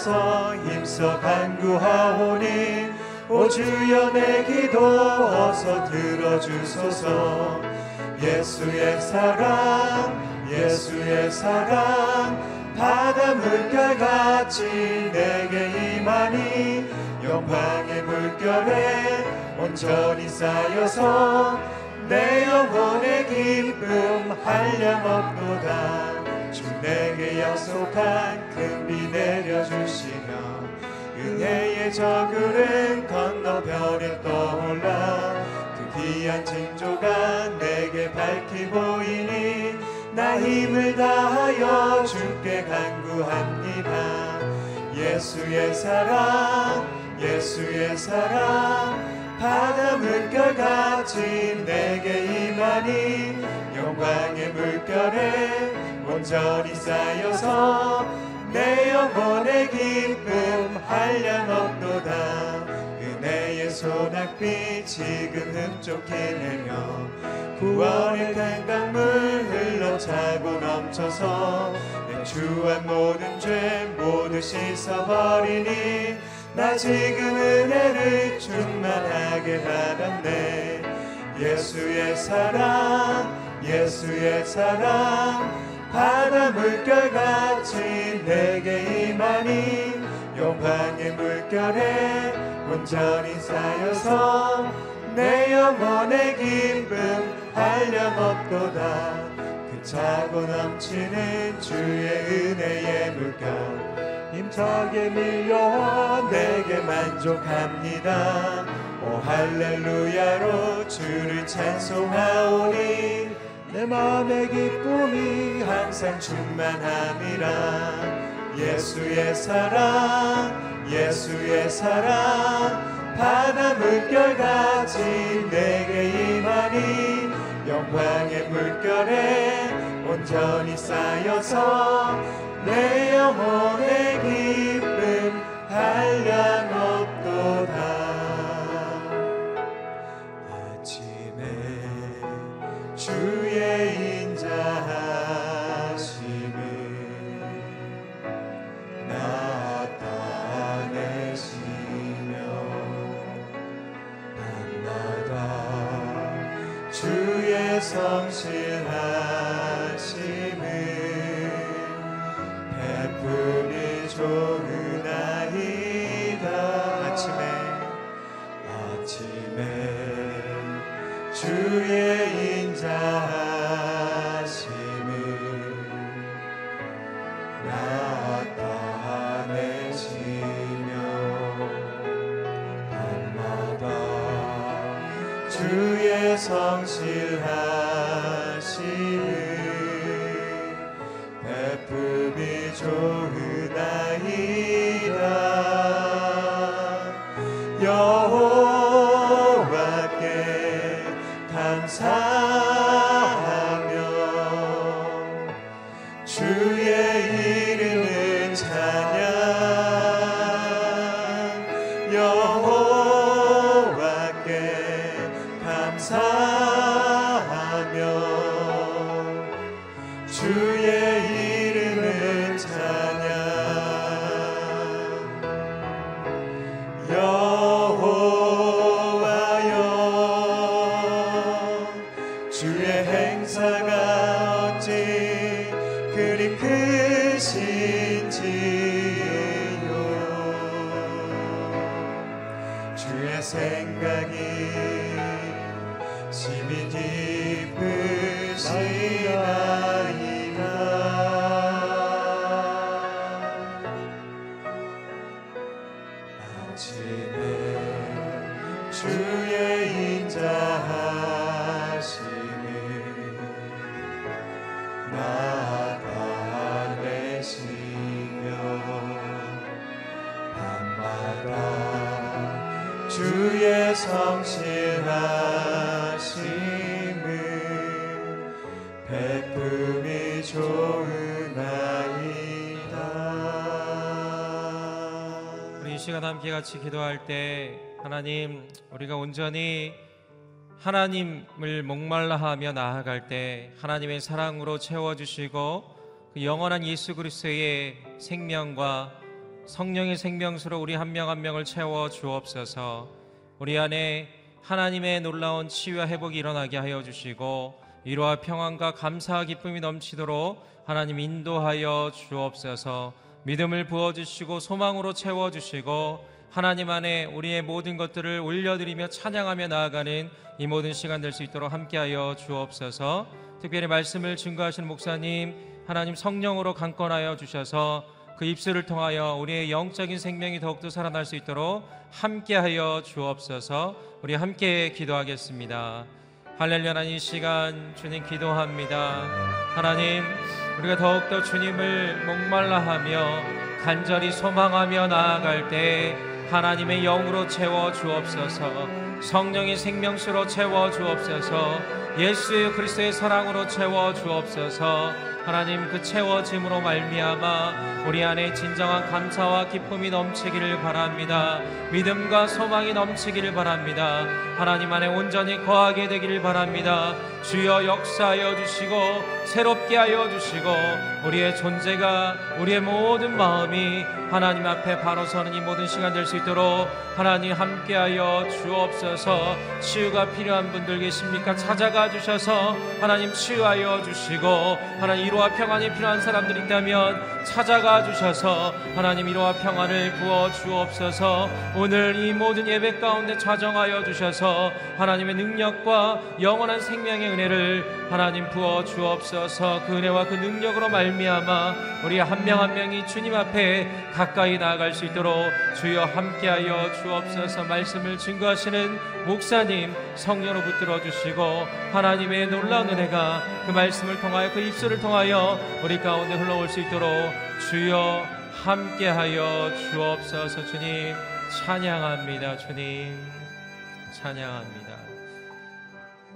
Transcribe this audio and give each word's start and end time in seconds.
따라서 0.00 0.56
힘써 0.56 1.20
간구하오니 1.20 2.90
오 3.28 3.46
주여 3.46 4.10
내 4.12 4.44
기도 4.44 4.78
어서 4.82 5.84
들어주소서. 5.84 7.60
예수의 8.22 8.98
사랑 8.98 10.46
예수의 10.50 11.30
사랑 11.30 12.38
바다 12.78 13.34
물결같이 13.34 15.10
내게 15.12 15.98
임하니 15.98 16.90
영광의 17.22 18.02
물결에 18.02 19.24
온전히 19.58 20.26
쌓여서 20.28 21.58
내 22.08 22.46
영혼의 22.46 23.26
기쁨 23.26 24.34
한량없도다. 24.44 26.19
주 26.19 26.19
내게 26.80 27.40
약속한 27.40 28.48
큰비 28.50 29.08
내려주시며 29.08 30.60
은혜의 31.18 31.92
저글은 31.92 33.06
건너 33.06 33.62
별에 33.62 34.20
떠올라 34.22 35.44
그 35.76 36.02
귀한 36.02 36.44
징조가 36.44 37.58
내게 37.58 38.10
밝히 38.12 38.68
보이니 38.70 39.78
나 40.14 40.40
힘을 40.40 40.96
다하여 40.96 42.04
주께 42.04 42.64
간구합니다. 42.64 44.40
예수의 44.94 45.74
사랑 45.74 46.86
예수의 47.20 47.96
사랑 47.96 49.20
바다 49.38 49.96
물결같이 49.98 51.64
내게 51.64 52.48
임하니 52.48 53.36
영광의 53.76 54.52
물결에 54.52 55.99
온전히 56.10 56.74
쌓여서 56.74 58.04
내 58.52 58.90
영혼의 58.92 59.70
기쁨 59.70 60.76
한량없도다. 60.86 62.10
은혜의 63.00 63.70
소낙비 63.70 64.84
지금 64.84 65.52
흡족히 65.54 66.12
내며 66.12 67.08
구원의 67.60 68.34
큰 68.34 68.66
강물 68.66 69.00
흘러차고 69.02 70.50
넘쳐서 70.50 71.74
내 72.08 72.24
주한 72.24 72.86
모든 72.86 73.38
죄 73.38 73.88
모두 73.96 74.40
씻어버리니 74.40 76.16
나 76.54 76.76
지금 76.76 77.36
은혜를 77.36 78.40
충만하게 78.40 79.62
받았네 79.62 80.82
예수의 81.38 82.16
사랑 82.16 83.60
예수의 83.62 84.44
사랑 84.44 85.69
바다 85.92 86.50
물결같이 86.52 88.22
내게 88.24 89.08
임하니 89.10 90.00
영광의 90.36 91.12
물결에 91.12 92.32
온전히 92.70 93.34
쌓여서 93.34 94.72
내 95.16 95.52
영혼의 95.52 96.36
기쁨 96.36 96.96
한량없도다. 97.52 99.30
그 99.36 99.82
차고 99.82 100.42
넘치는 100.42 101.60
주의 101.60 102.08
은혜의 102.08 103.10
물결 103.12 104.30
힘차게 104.32 105.10
밀려와 105.10 106.30
내게 106.30 106.78
만족합니다. 106.78 108.64
오 109.02 109.16
할렐루야로 109.16 110.86
주를 110.86 111.44
찬송하오니 111.46 113.39
내 113.72 113.86
마음의 113.86 114.48
기쁨이 114.48 115.62
항상 115.62 116.18
충만함이라. 116.18 117.48
예수의 118.58 119.34
사랑 119.34 120.84
예수의 120.90 121.70
사랑. 121.70 123.00
바다 123.16 123.74
물결같이 123.74 124.98
내게 125.50 126.38
임하니 126.38 127.30
영광의 127.68 128.48
물결에 128.48 130.04
온전히 130.08 130.76
쌓여서 130.76 132.18
내 132.64 133.14
영혼의 133.14 134.20
기쁨 134.22 135.42
한량없 135.68 136.89
성실하심을 157.90 159.00
베풀이 162.76 164.08
좋으나이다. 164.08 165.40
아침에 168.70 169.42
주의 171.34 172.29
베 192.80 193.29
우리 285.80 285.94
이 285.94 285.98
시간 285.98 286.22
함께 286.22 286.50
같이 286.50 286.78
기도할 286.78 287.24
때 287.24 287.80
하나님 288.02 288.68
우리가 288.90 289.16
온전히 289.16 289.94
하나님을 290.78 291.82
목말라 291.84 292.36
하며 292.36 292.72
나아갈 292.72 293.28
때 293.28 293.72
하나님의 293.78 294.20
사랑으로 294.20 294.78
채워 294.78 295.16
주시고 295.16 295.84
그 296.34 296.44
영원한 296.44 296.84
예수 296.84 297.14
그리스도의 297.14 297.96
생명과 298.18 299.20
성령의 299.64 300.18
생명수로 300.18 300.78
우리 300.78 300.94
한 300.94 301.12
명한 301.12 301.40
명을 301.40 301.64
채워 301.64 302.10
주옵소서. 302.10 303.08
우리 303.58 303.78
안에 303.78 304.28
하나님의 304.60 305.22
놀라운 305.22 305.68
치유와 305.68 306.08
회복이 306.08 306.36
일어나게 306.36 306.76
하여 306.76 307.02
주시고 307.02 307.80
위로와 308.04 308.40
평안과 308.40 308.92
감사와 308.92 309.44
기쁨이 309.44 309.80
넘치도록 309.80 310.62
하나님 310.84 311.20
인도하여 311.20 312.12
주옵소서 312.14 313.29
믿음을 313.44 313.86
부어주시고 313.86 314.60
소망으로 314.60 315.12
채워주시고 315.12 316.28
하나님 316.50 316.90
안에 316.90 317.26
우리의 317.26 317.62
모든 317.62 317.96
것들을 317.96 318.40
올려드리며 318.40 319.08
찬양하며 319.08 319.68
나아가는 319.68 320.30
이 320.58 320.66
모든 320.66 320.92
시간 320.92 321.20
될 321.20 321.32
수 321.32 321.42
있도록 321.42 321.72
함께하여 321.72 322.36
주옵소서. 322.36 323.28
특별히 323.62 323.86
말씀을 323.86 324.36
증거하시는 324.36 324.86
목사님 324.88 325.54
하나님 325.86 326.14
성령으로 326.14 326.74
강권하여 326.74 327.36
주셔서 327.36 328.04
그 328.36 328.44
입술을 328.44 328.84
통하여 328.84 329.34
우리의 329.34 329.70
영적인 329.70 330.18
생명이 330.18 330.60
더욱더 330.60 330.90
살아날 330.90 331.24
수 331.24 331.36
있도록 331.36 331.88
함께하여 332.10 333.02
주옵소서. 333.04 333.96
우리 334.22 334.34
함께 334.34 334.92
기도하겠습니다 334.92 336.19
할렐루야 336.60 337.04
이 337.04 337.18
시간 337.18 337.94
주님 337.96 338.22
기도합니다. 338.26 339.22
하나님 339.74 340.22
우리가 340.78 340.94
더욱더 340.94 341.42
주님을 341.42 342.26
목말라 342.26 342.80
하며 342.80 343.42
간절히 343.82 344.30
소망하며 344.30 345.06
나아갈 345.06 345.70
때 345.70 346.14
하나님의 346.50 347.02
영으로 347.02 347.46
채워 347.46 347.92
주옵소서 347.92 349.20
성령의 349.22 349.76
생명수로 349.76 350.48
채워 350.48 350.90
주옵소서 350.90 351.78
예수 352.18 352.72
그리스도의 352.74 353.12
사랑으로 353.12 353.68
채워 353.68 354.12
주옵소서 354.12 355.30
하나님 355.44 355.88
그 355.88 356.02
채워짐으로 356.02 356.80
말미암아 356.80 358.06
우리 358.06 358.22
안에 358.22 358.52
진정한 358.52 359.10
감사와 359.10 359.68
기쁨이 359.68 360.10
넘치기를 360.10 360.80
바랍니다. 360.82 361.60
믿음과 361.92 362.46
소망이 362.46 362.92
넘치기를 362.92 363.54
바랍니다. 363.54 364.26
하나님 364.58 364.92
안에 364.92 365.06
온전히 365.06 365.56
거하게 365.64 366.08
되기를 366.08 366.42
바랍니다. 366.42 367.14
주여 367.42 367.84
역사하여 367.86 368.56
주시고 368.56 369.40
새롭게 369.46 369.96
하여 369.96 370.28
주시고 370.30 370.70
우리의 371.24 371.56
존재가 371.56 372.36
우리의 372.58 372.80
모든 372.80 373.36
마음이 373.36 374.04
하나님 374.30 374.64
앞에 374.66 375.00
바로 375.00 375.26
서는 375.26 375.52
이 375.54 375.60
모든 375.60 375.86
시간 375.86 376.12
될 376.14 376.24
수 376.24 376.36
있도록 376.36 376.88
하나님 377.16 377.52
함께하여 377.52 378.46
주옵소서. 378.48 379.56
치유가 379.80 380.24
필요한 380.30 380.70
분들 380.70 381.00
계십니까? 381.00 381.56
찾아가 381.56 382.08
주셔서 382.08 382.76
하나님 383.00 383.32
치유하여 383.32 384.02
주시고 384.04 384.78
하나님 385.00 385.26
위로와 385.26 385.48
평안이 385.50 385.92
필요한 385.94 386.20
사람들 386.20 386.56
있다면 386.56 387.44
찾아가 387.44 388.04
주셔서 388.04 388.72
하나님 388.94 389.26
위로와 389.26 389.54
평안을 389.54 390.12
부어 390.14 390.52
주옵소서. 390.52 391.50
오늘 391.74 392.14
이 392.16 392.32
모든 392.32 392.68
예배 392.68 393.00
가운데 393.00 393.36
좌정하여 393.36 394.04
주셔서 394.04 394.72
하나님의 394.96 395.34
능력과 395.34 396.20
영원한 396.40 396.80
생명의 396.80 397.29
은혜를 397.30 398.08
하나님 398.10 398.48
부어 398.50 398.84
주옵소서. 398.84 399.84
그 399.86 399.96
은혜와 399.96 400.26
그 400.26 400.34
능력으로 400.34 400.88
말미암아 400.88 401.74
우리 402.04 402.18
한 402.18 402.44
명 402.44 402.60
한 402.60 402.74
명이 402.74 403.06
주님 403.06 403.34
앞에 403.34 404.10
가까이 404.14 404.58
나아갈 404.58 404.92
수 404.92 405.04
있도록 405.06 405.34
주여 405.80 406.04
함께하여 406.04 406.92
주옵소서. 407.02 407.64
말씀을 407.64 408.18
증거하시는 408.18 408.98
목사님 409.26 409.94
성령으로 410.16 410.62
붙들어 410.62 411.00
주시고 411.02 411.66
하나님의 411.92 412.48
놀라운 412.48 412.88
은혜가 412.90 413.42
그 413.66 413.70
말씀을 413.72 414.20
통하여 414.20 414.50
그 414.52 414.60
입술을 414.60 415.00
통하여 415.00 415.58
우리 415.82 415.98
가운데 416.00 416.34
흘러올 416.34 416.68
수 416.68 416.80
있도록 416.80 417.08
주여 417.70 418.26
함께하여 418.64 419.70
주옵소서. 419.90 420.66
주님 420.66 421.14
찬양합니다. 421.64 422.56
주님 422.58 423.18
찬양합니다 424.12 424.89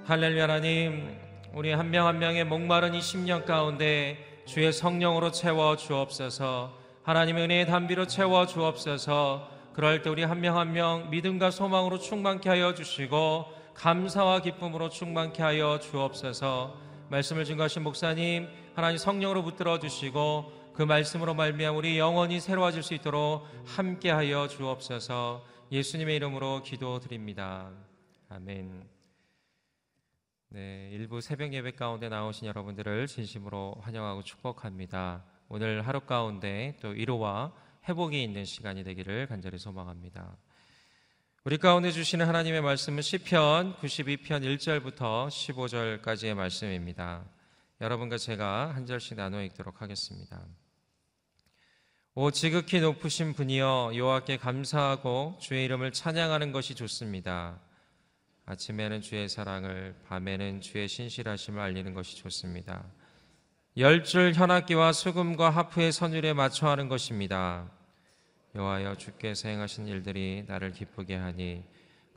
할렐루야 0.07 0.43
하나님. 0.45 1.17
우리 1.55 1.73
한 1.73 1.89
명 1.91 2.07
한 2.07 2.19
명의 2.19 2.45
목마른 2.45 2.95
이 2.95 2.99
10년 2.99 3.47
가운데 3.47 4.43
주의 4.45 4.71
성령으로 4.73 5.31
채워 5.33 5.77
주옵소서. 5.77 6.77
하나님의 7.05 7.45
은혜의 7.45 7.67
담비로 7.67 8.07
채워 8.07 8.47
주옵소서. 8.47 9.49
그럴 9.73 10.03
때 10.03 10.11
우리 10.11 10.23
한 10.23 10.41
명 10.41 10.57
한 10.59 10.73
명 10.73 11.09
믿음과 11.11 11.51
소망으로 11.51 11.99
충만케 11.99 12.49
하여 12.51 12.75
주시고 12.75 13.47
감사와 13.75 14.41
기쁨으로 14.41 14.91
충만케 14.91 15.43
하여 15.43 15.79
주옵소서. 15.79 16.77
말씀을 17.09 17.45
증거하신 17.47 17.83
목사님 17.83 18.49
하나님 18.75 18.99
성령으로 18.99 19.43
붙들어 19.43 19.79
주시고 19.79 20.53
그 20.75 20.83
말씀으로 20.83 21.33
말미암아 21.35 21.79
우리 21.79 21.99
영원히 21.99 22.41
새로워질 22.41 22.83
수 22.83 22.93
있도록 22.95 23.47
함께 23.65 24.11
하여 24.11 24.49
주옵소서. 24.49 25.45
예수님의 25.73 26.17
이름으로 26.17 26.63
기도드립니다. 26.63 27.71
아멘. 28.29 28.94
네, 30.55 30.89
일부 30.93 31.21
새벽 31.21 31.53
예배 31.53 31.73
가운데 31.73 32.09
나오신 32.09 32.47
여러분들을 32.47 33.09
진심으로 33.09 33.75
환영하고 33.81 34.23
축복합니다. 34.23 35.25
오늘 35.49 35.85
하루 35.85 35.99
가운데 35.99 36.77
또 36.81 36.91
위로와 36.91 37.53
회복이 37.89 38.23
있는 38.23 38.45
시간이 38.45 38.85
되기를 38.85 39.27
간절히 39.27 39.59
소망합니다. 39.59 40.37
우리 41.43 41.59
가운데 41.59 41.91
주시는 41.91 42.29
하나님의 42.29 42.63
말씀은 42.63 43.03
시편 43.03 43.79
92편 43.79 44.45
1절부터 44.45 45.27
15절까지의 45.27 46.35
말씀입니다. 46.35 47.25
여러분과 47.81 48.17
제가 48.17 48.77
한 48.77 48.87
절씩 48.87 49.17
나누어 49.17 49.43
읽도록 49.43 49.83
하겠습니다. 49.83 50.41
오 52.15 52.31
지극히 52.31 52.79
높으신 52.79 53.33
분이여 53.33 53.95
여호와께 53.97 54.37
감사하고 54.37 55.37
주의 55.41 55.65
이름을 55.65 55.91
찬양하는 55.91 56.53
것이 56.53 56.77
좋습니다. 56.77 57.59
아침에는 58.47 59.01
주의 59.01 59.27
사랑을 59.29 59.95
밤에는 60.07 60.61
주의 60.61 60.87
신실하심을 60.87 61.61
알리는 61.61 61.95
것이 61.95 62.17
좋습니다. 62.17 62.85
열줄 63.77 64.35
현악기와 64.35 64.93
수금과 64.93 65.51
하프의 65.51 65.93
선율에 65.93 66.35
맞춰 66.35 66.69
하는 66.69 66.89
것입니다. 66.89 67.71
여호와여 68.55 68.97
주께서 68.97 69.49
행하신 69.49 69.89
일들이 69.89 70.45
나를 70.47 70.73
기쁘게 70.73 71.17
하니 71.17 71.65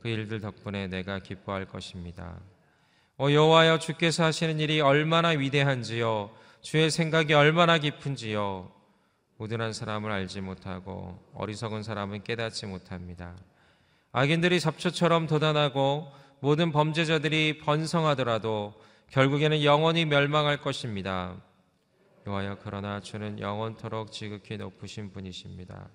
그 0.00 0.08
일들 0.08 0.40
덕분에 0.40 0.86
내가 0.86 1.18
기뻐할 1.18 1.64
것입니다. 1.64 2.38
오 3.16 3.32
여호와여 3.32 3.78
주께서 3.78 4.22
하시는 4.24 4.60
일이 4.60 4.80
얼마나 4.80 5.30
위대한지요 5.30 6.30
주의 6.60 6.90
생각이 6.90 7.34
얼마나 7.34 7.78
깊은지요 7.78 8.70
우둔한 9.38 9.72
사람을 9.72 10.12
알지 10.12 10.42
못하고 10.42 11.18
어리석은 11.34 11.82
사람은 11.82 12.22
깨닫지 12.22 12.66
못합니다. 12.66 13.34
악인들이 14.12 14.60
잡초처럼 14.60 15.26
도단하고 15.26 16.10
모든 16.40 16.72
범죄자들이 16.72 17.58
번성하더라도 17.58 18.74
결국에는 19.10 19.64
영원히 19.64 20.04
멸망할 20.04 20.60
것입니다. 20.60 21.36
여호와여 22.26 22.58
그러나 22.62 23.00
주는 23.00 23.38
영원토록 23.38 24.12
지극히 24.12 24.56
높으신 24.56 25.12
분이십니다. 25.12 25.88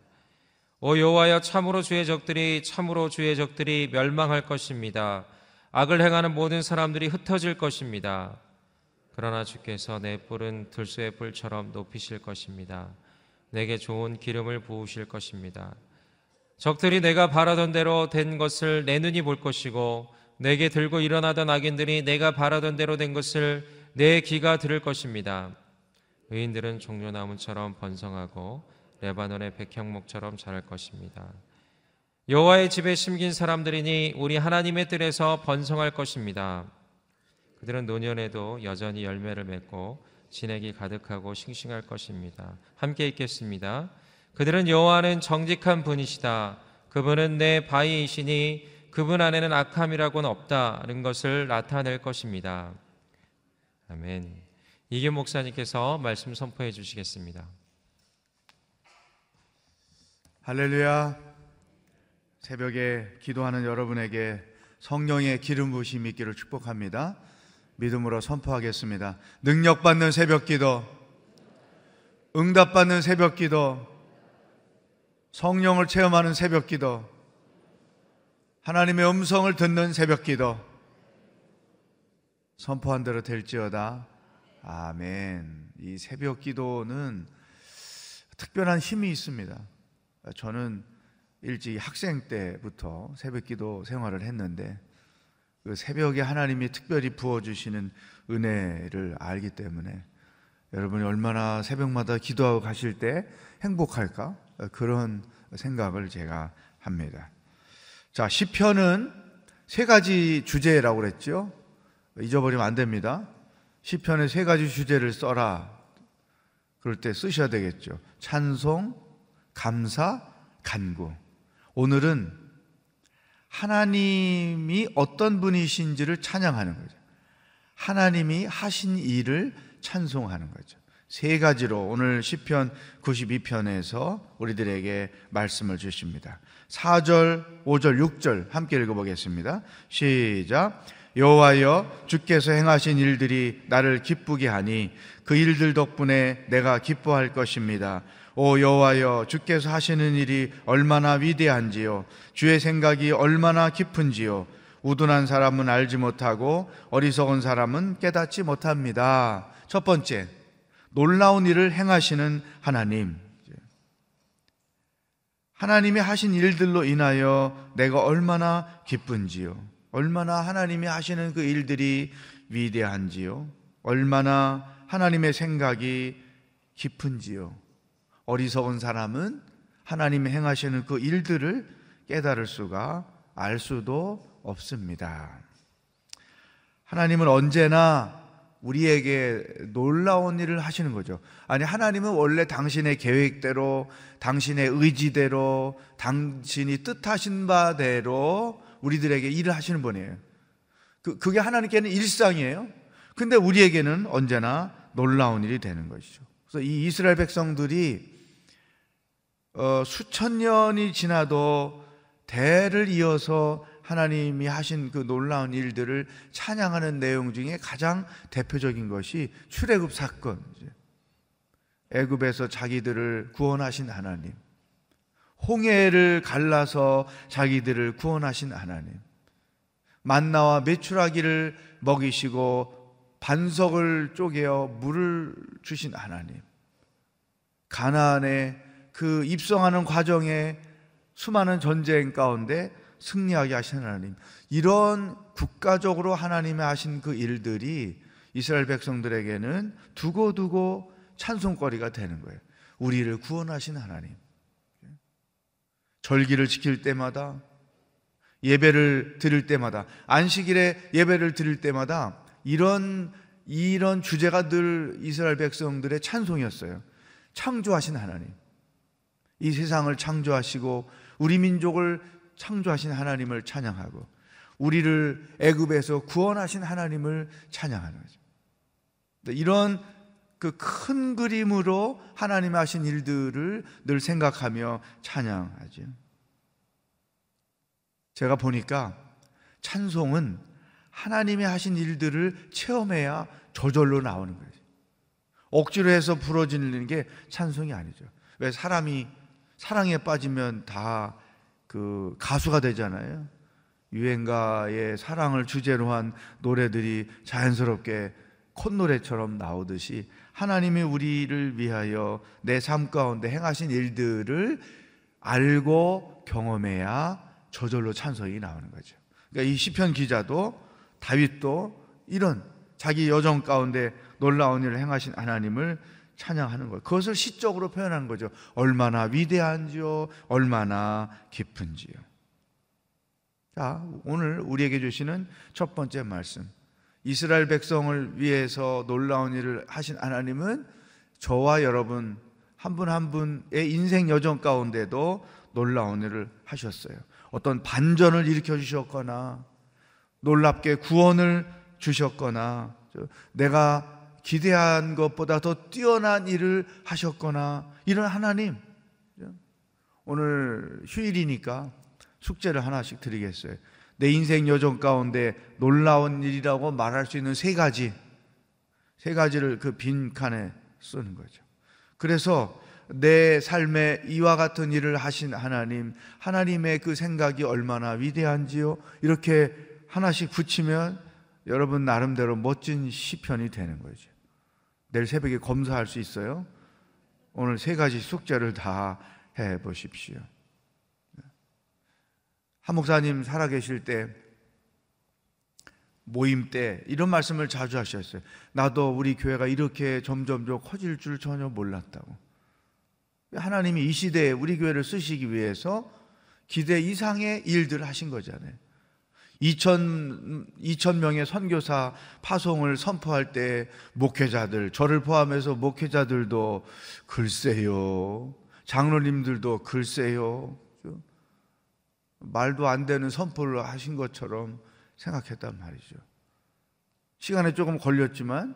오 0.79 0.97
여호와여 0.97 1.41
참으로 1.41 1.81
주의 1.81 2.05
적들이 2.05 2.61
참으로 2.63 3.09
주의 3.09 3.35
적들이 3.35 3.89
멸망할 3.91 4.45
것입니다. 4.45 5.25
악을 5.71 6.01
행하는 6.01 6.33
모든 6.33 6.61
사람들이 6.61 7.07
흩어질 7.07 7.57
것입니다. 7.57 8.37
그러나 9.15 9.43
주께서 9.43 9.99
내 9.99 10.17
뿔은 10.17 10.71
들소의 10.71 11.11
뿔처럼 11.11 11.71
높이실 11.71 12.19
것입니다. 12.19 12.89
내게 13.51 13.77
좋은 13.77 14.17
기름을 14.17 14.59
부으실 14.61 15.05
것입니다. 15.05 15.75
적들이 16.63 17.01
내가 17.01 17.29
바라던 17.29 17.73
대로 17.73 18.09
된 18.09 18.37
것을 18.37 18.85
내 18.85 18.97
눈이 18.97 19.23
볼 19.23 19.35
것이고 19.35 20.07
내게 20.37 20.69
들고 20.69 21.01
일어나던 21.01 21.49
악인들이 21.49 22.03
내가 22.03 22.31
바라던 22.31 22.77
대로 22.77 22.95
된 22.95 23.13
것을 23.13 23.67
내 23.91 24.21
귀가 24.21 24.55
들을 24.55 24.79
것입니다. 24.79 25.57
의인들은 26.29 26.79
종려나무처럼 26.79 27.75
번성하고 27.79 28.63
레바논의 29.01 29.57
백향목처럼 29.57 30.37
자랄 30.37 30.65
것입니다. 30.65 31.33
여호와의 32.29 32.69
집에 32.69 32.95
심긴 32.95 33.33
사람들이니 33.33 34.13
우리 34.15 34.37
하나님의 34.37 34.87
뜰에서 34.87 35.41
번성할 35.41 35.91
것입니다. 35.91 36.71
그들은 37.59 37.85
노년에도 37.85 38.63
여전히 38.63 39.03
열매를 39.03 39.43
맺고 39.43 40.01
진액이 40.29 40.71
가득하고 40.75 41.33
싱싱할 41.33 41.81
것입니다. 41.81 42.57
함께 42.77 43.05
읽겠습니다. 43.09 43.89
그들은 44.35 44.67
여호와는 44.67 45.21
정직한 45.21 45.83
분이시다. 45.83 46.57
그분은 46.89 47.37
내 47.37 47.67
바위이시니 47.67 48.89
그분 48.89 49.21
안에는 49.21 49.51
악함이라고는 49.51 50.29
없다는 50.29 51.03
것을 51.03 51.47
나타낼 51.47 51.99
것입니다. 51.99 52.73
아멘. 53.89 54.41
이규 54.89 55.11
목사님께서 55.11 55.97
말씀 55.97 56.33
선포해 56.33 56.71
주시겠습니다. 56.71 57.47
할렐루야. 60.41 61.17
새벽에 62.39 63.07
기도하는 63.21 63.63
여러분에게 63.65 64.41
성령의 64.79 65.39
기름 65.41 65.71
부으심이 65.71 66.09
있기를 66.09 66.35
축복합니다. 66.35 67.17
믿음으로 67.77 68.19
선포하겠습니다. 68.19 69.17
능력 69.41 69.81
받는 69.81 70.11
새벽 70.11 70.45
기도, 70.45 70.83
응답 72.35 72.73
받는 72.73 73.01
새벽 73.01 73.35
기도, 73.35 73.92
성령을 75.33 75.87
체험하는 75.87 76.35
새벽 76.35 76.67
기도, 76.67 77.09
하나님의 78.61 79.09
음성을 79.09 79.51
듣는 79.55 79.91
새벽 79.91 80.21
기도, 80.21 80.59
선포한 82.57 83.03
대로 83.03 83.23
될지어다. 83.23 84.07
아멘. 84.61 85.71
이 85.79 85.97
새벽 85.97 86.39
기도는 86.39 87.25
특별한 88.37 88.77
힘이 88.77 89.11
있습니다. 89.11 89.59
저는 90.35 90.83
일찍 91.41 91.79
학생 91.79 92.27
때부터 92.27 93.11
새벽 93.17 93.45
기도 93.45 93.83
생활을 93.85 94.21
했는데 94.21 94.79
그 95.63 95.75
새벽에 95.75 96.21
하나님이 96.21 96.71
특별히 96.71 97.09
부어주시는 97.09 97.91
은혜를 98.29 99.15
알기 99.19 99.49
때문에 99.49 100.03
여러분이 100.73 101.03
얼마나 101.03 101.63
새벽마다 101.63 102.19
기도하고 102.19 102.61
가실 102.61 102.99
때 102.99 103.25
행복할까? 103.63 104.42
그런 104.71 105.23
생각을 105.55 106.09
제가 106.09 106.51
합니다. 106.79 107.29
자, 108.11 108.29
시편은 108.29 109.11
세 109.67 109.85
가지 109.85 110.43
주제라고 110.45 111.01
그랬죠? 111.01 111.51
잊어버리면 112.19 112.65
안 112.65 112.75
됩니다. 112.75 113.27
시편에 113.81 114.27
세 114.27 114.43
가지 114.43 114.69
주제를 114.69 115.13
써라. 115.13 115.71
그럴 116.79 116.97
때 116.97 117.13
쓰셔야 117.13 117.47
되겠죠. 117.47 117.99
찬송, 118.19 118.95
감사, 119.53 120.21
간구. 120.63 121.13
오늘은 121.75 122.31
하나님이 123.47 124.89
어떤 124.95 125.39
분이신지를 125.39 126.21
찬양하는 126.21 126.75
거죠. 126.75 126.97
하나님이 127.75 128.45
하신 128.45 128.97
일을 128.97 129.55
찬송하는 129.81 130.51
거죠. 130.51 130.77
세 131.13 131.37
가지로 131.37 131.83
오늘 131.83 132.23
시편 132.23 132.71
92편에서 133.03 134.19
우리들에게 134.39 135.11
말씀을 135.29 135.77
주십니다. 135.77 136.39
4절, 136.69 137.45
5절, 137.65 137.99
6절 137.99 138.49
함께 138.49 138.77
읽어 138.77 138.95
보겠습니다. 138.95 139.61
시작. 139.89 140.83
여호와여 141.15 142.05
주께서 142.07 142.53
행하신 142.53 142.97
일들이 142.97 143.61
나를 143.67 144.01
기쁘게 144.01 144.47
하니 144.47 144.89
그 145.23 145.35
일들 145.35 145.75
덕분에 145.75 146.45
내가 146.49 146.79
기뻐할 146.79 147.31
것입니다. 147.31 148.01
오 148.33 148.59
여호와여 148.59 149.25
주께서 149.27 149.71
하시는 149.71 150.15
일이 150.15 150.51
얼마나 150.65 151.11
위대한지요 151.11 152.05
주의 152.33 152.59
생각이 152.59 153.11
얼마나 153.11 153.69
깊은지요 153.69 154.47
우둔한 154.81 155.27
사람은 155.27 155.69
알지 155.69 155.97
못하고 155.97 156.71
어리석은 156.89 157.41
사람은 157.41 157.99
깨닫지 157.99 158.41
못합니다. 158.41 159.49
첫 159.67 159.83
번째 159.83 160.41
놀라운 160.93 161.45
일을 161.45 161.71
행하시는 161.71 162.41
하나님. 162.61 163.17
하나님이 165.53 165.99
하신 165.99 166.33
일들로 166.33 166.83
인하여 166.83 167.71
내가 167.75 168.03
얼마나 168.03 168.81
기쁜지요. 168.85 169.57
얼마나 169.91 170.41
하나님이 170.41 170.87
하시는 170.87 171.33
그 171.33 171.41
일들이 171.41 172.11
위대한지요. 172.49 173.47
얼마나 173.81 174.75
하나님의 174.87 175.33
생각이 175.33 176.21
깊은지요. 176.75 177.55
어리석은 178.25 178.79
사람은 178.79 179.41
하나님이 179.83 180.29
행하시는 180.31 180.85
그 180.85 180.99
일들을 180.99 181.67
깨달을 182.07 182.47
수가 182.47 183.05
알 183.35 183.59
수도 183.59 184.21
없습니다. 184.43 185.39
하나님은 186.85 187.27
언제나 187.27 188.22
우리에게 188.63 189.43
놀라운 189.73 190.39
일을 190.39 190.59
하시는 190.59 190.93
거죠. 190.93 191.19
아니, 191.47 191.63
하나님은 191.63 192.11
원래 192.11 192.45
당신의 192.45 192.97
계획대로, 192.97 193.89
당신의 194.19 194.69
의지대로, 194.69 195.79
당신이 195.97 196.77
뜻하신 196.79 197.45
바대로 197.45 198.61
우리들에게 198.81 199.29
일을 199.29 199.53
하시는 199.53 199.81
분이에요. 199.81 200.17
그, 201.01 201.19
그게 201.19 201.39
하나님께는 201.39 201.91
일상이에요. 201.91 202.67
근데 203.15 203.35
우리에게는 203.35 204.07
언제나 204.07 204.73
놀라운 204.93 205.43
일이 205.43 205.59
되는 205.59 205.89
것이죠. 205.89 206.23
그래서 206.47 206.65
이 206.65 206.85
이스라엘 206.85 207.15
백성들이 207.15 208.13
어, 209.55 209.83
수천 209.85 210.39
년이 210.39 210.93
지나도 210.93 211.83
대를 212.25 212.87
이어서 212.87 213.65
하나님이 213.83 214.47
하신 214.47 214.91
그 214.91 215.05
놀라운 215.05 215.53
일들을 215.53 216.07
찬양하는 216.31 216.99
내용 216.99 217.33
중에 217.33 217.57
가장 217.61 218.05
대표적인 218.31 218.87
것이 218.87 219.31
출애굽 219.49 219.93
사건. 219.93 220.41
애굽에서 221.91 222.47
자기들을 222.47 223.33
구원하신 223.33 223.89
하나님. 223.89 224.33
홍해를 225.47 226.21
갈라서 226.23 227.07
자기들을 227.27 227.97
구원하신 227.97 228.53
하나님. 228.53 228.99
만나와 230.01 230.61
메추라기를 230.61 231.55
먹이시고 231.81 232.81
반석을 233.19 234.13
쪼개어 234.15 234.77
물을 234.79 235.35
주신 235.61 235.93
하나님. 235.93 236.41
가나안에 237.69 238.61
그 238.91 239.25
입성하는 239.25 239.85
과정에 239.85 240.57
수많은 241.15 241.59
전쟁 241.59 242.13
가운데 242.13 242.71
승리하게 243.03 243.53
하신 243.53 243.79
하나님. 243.79 244.15
이런 244.49 245.15
국가적으로 245.33 246.15
하나님이 246.15 246.61
하신 246.61 247.01
그 247.01 247.13
일들이 247.13 248.01
이스라엘 248.33 248.65
백성들에게는 248.65 249.75
두고두고 249.93 250.91
찬송거리가 251.17 251.91
되는 251.91 252.21
거예요. 252.21 252.39
우리를 252.79 253.17
구원하신 253.17 253.75
하나님. 253.75 254.15
절기를 256.01 256.47
지킬 256.47 256.81
때마다 256.81 257.41
예배를 258.41 259.17
드릴 259.19 259.47
때마다 259.47 259.85
안식일에 260.07 260.91
예배를 260.93 261.33
드릴 261.33 261.61
때마다 261.61 262.23
이런 262.43 263.11
이런 263.45 264.01
주제가 264.01 264.47
늘 264.47 264.97
이스라엘 265.01 265.35
백성들의 265.35 265.99
찬송이었어요. 265.99 266.81
창조하신 267.33 267.97
하나님. 267.97 268.33
이 269.39 269.51
세상을 269.51 269.93
창조하시고 269.97 270.89
우리 271.17 271.37
민족을 271.37 272.01
창조하신 272.35 272.91
하나님을 272.91 273.43
찬양하고 273.43 274.07
우리를 274.57 275.35
애굽에서 275.39 276.01
구원하신 276.01 276.63
하나님을 276.63 277.29
찬양하는 277.51 277.99
거죠. 278.01 278.19
이런 279.31 279.83
그 280.43 280.51
큰 280.57 281.15
그림으로 281.15 282.01
하나님 282.15 282.55
하신 282.55 282.83
일들을 282.83 283.63
늘 283.85 283.99
생각하며 284.01 284.81
찬양하죠. 285.01 285.83
제가 288.13 288.35
보니까 288.35 288.97
찬송은 289.61 290.37
하나님이 290.89 291.45
하신 291.45 291.77
일들을 291.77 292.49
체험해야 292.51 293.25
저절로 293.53 294.01
나오는 294.01 294.35
거예요. 294.37 294.51
억지로 295.49 295.89
해서 295.89 296.15
부러지는 296.15 296.87
게 296.87 297.07
찬송이 297.29 297.71
아니죠. 297.71 298.03
왜 298.39 298.51
사람이 298.51 299.07
사랑에 299.55 299.97
빠지면 299.97 300.65
다 300.65 301.15
그 301.73 302.15
가수가 302.19 302.59
되잖아요. 302.59 303.27
유행가의 303.93 304.95
사랑을 304.95 305.47
주제로 305.47 305.91
한 305.91 306.13
노래들이 306.43 307.09
자연스럽게 307.23 308.13
콧노래처럼 308.53 309.39
나오듯이 309.39 310.07
하나님이 310.33 310.83
우리를 310.83 311.57
위하여 311.57 312.21
내 312.41 312.59
삶 312.59 312.91
가운데 312.91 313.27
행하신 313.31 313.71
일들을 313.71 314.59
알고 315.19 316.25
경험해야 316.27 317.19
저절로 317.49 317.91
찬송이 317.91 318.39
나오는 318.39 318.69
거죠. 318.69 318.95
그러니까 319.31 319.51
이 319.51 319.55
시편 319.55 319.93
기자도 319.93 320.61
다윗도 320.99 321.87
이런 322.05 322.43
자기 322.77 323.09
여정 323.09 323.41
가운데 323.41 323.95
놀라운 324.19 324.61
일을 324.61 324.77
행하신 324.77 325.13
하나님을 325.15 325.79
찬양하는 326.17 326.69
거예요. 326.69 326.81
그것을 326.81 327.15
시적으로 327.15 327.69
표현하는 327.69 328.07
거죠. 328.07 328.29
얼마나 328.55 329.03
위대한지요, 329.03 330.07
얼마나 330.27 331.09
깊은지요. 331.31 331.93
자, 333.55 333.83
오늘 334.05 334.39
우리에게 334.39 334.79
주시는 334.79 335.27
첫 335.53 335.75
번째 335.75 336.03
말씀. 336.03 336.49
이스라엘 337.03 337.47
백성을 337.47 338.19
위해서 338.19 338.85
놀라운 338.87 339.33
일을 339.33 339.65
하신 339.67 339.97
하나님은 339.97 340.65
저와 341.19 341.63
여러분 341.63 342.17
한 342.57 342.75
분 342.77 342.87
한 342.87 343.11
분의 343.11 343.71
인생 343.71 344.09
여정 344.09 344.39
가운데도 344.39 345.25
놀라운 345.51 346.01
일을 346.01 346.29
하셨어요. 346.45 346.97
어떤 347.31 347.61
반전을 347.61 348.25
일으켜 348.27 348.57
주셨거나 348.57 349.43
놀랍게 350.21 350.75
구원을 350.75 351.45
주셨거나 351.79 352.73
내가 353.33 354.02
기대한 354.23 354.95
것보다 354.95 355.39
더 355.39 355.53
뛰어난 355.69 356.27
일을 356.27 356.65
하셨거나 356.85 357.69
이런 357.85 358.07
하나님 358.07 358.55
오늘 360.05 360.81
휴일이니까 360.87 361.71
숙제를 362.19 362.65
하나씩 362.65 362.99
드리겠어요. 363.01 363.55
내 363.97 364.09
인생 364.09 364.47
여정 364.47 364.79
가운데 364.79 365.35
놀라운 365.57 366.23
일이라고 366.23 366.71
말할 366.71 367.05
수 367.05 367.17
있는 367.17 367.33
세 367.33 367.53
가지, 367.53 367.93
세 368.97 369.13
가지를 369.13 369.59
그 369.59 369.73
빈칸에 369.73 370.51
쓰는 370.81 371.15
거죠. 371.15 371.43
그래서 371.97 372.59
내 372.87 373.39
삶에 373.39 374.03
이와 374.07 374.35
같은 374.35 374.71
일을 374.71 374.97
하신 374.97 375.33
하나님, 375.33 375.93
하나님의 376.19 376.79
그 376.79 376.95
생각이 376.95 377.43
얼마나 377.43 377.91
위대한지요. 377.91 378.77
이렇게 379.01 379.53
하나씩 379.87 380.31
붙이면 380.31 380.99
여러분 381.47 381.85
나름대로 381.85 382.35
멋진 382.35 382.89
시편이 382.89 383.51
되는 383.51 383.81
거죠. 383.81 384.12
내일 384.93 385.05
새벽에 385.05 385.37
검사할 385.37 385.87
수 385.87 385.99
있어요. 385.99 386.45
오늘 387.33 387.57
세 387.57 387.75
가지 387.75 387.99
숙제를 387.99 388.53
다 388.53 389.13
해 389.39 389.59
보십시오. 389.61 390.21
한 392.61 392.75
목사님 392.75 393.23
살아 393.23 393.47
계실 393.47 393.83
때 393.83 394.07
모임 396.05 396.49
때 396.49 396.83
이런 396.87 397.09
말씀을 397.09 397.49
자주 397.49 397.77
하셨어요. 397.77 398.21
나도 398.51 398.95
우리 398.95 399.15
교회가 399.15 399.47
이렇게 399.47 400.01
점점점 400.01 400.61
커질 400.61 400.97
줄 400.97 401.19
전혀 401.19 401.49
몰랐다고. 401.49 402.15
하나님이 403.35 403.85
이 403.87 403.91
시대에 403.91 404.31
우리 404.31 404.57
교회를 404.57 404.83
쓰시기 404.83 405.31
위해서 405.31 405.91
기대 406.47 406.79
이상의 406.79 407.43
일들을 407.45 407.85
하신 407.87 408.09
거잖아요. 408.09 408.53
2천, 409.43 410.45
2천 410.61 410.99
명의 410.99 411.25
선교사 411.25 411.93
파송을 412.21 412.77
선포할 412.77 413.33
때 413.33 413.69
목회자들, 413.91 414.71
저를 414.71 415.03
포함해서 415.03 415.55
목회자들도 415.55 416.65
글쎄요. 417.05 418.33
장로님들도 418.63 419.63
글쎄요. 419.63 420.57
말도 422.19 422.69
안 422.69 422.85
되는 422.85 423.09
선포를 423.09 423.65
하신 423.65 423.97
것처럼 423.97 424.61
생각했단 424.95 425.59
말이죠. 425.59 425.97
시간에 427.19 427.53
조금 427.53 427.77
걸렸지만 427.77 428.55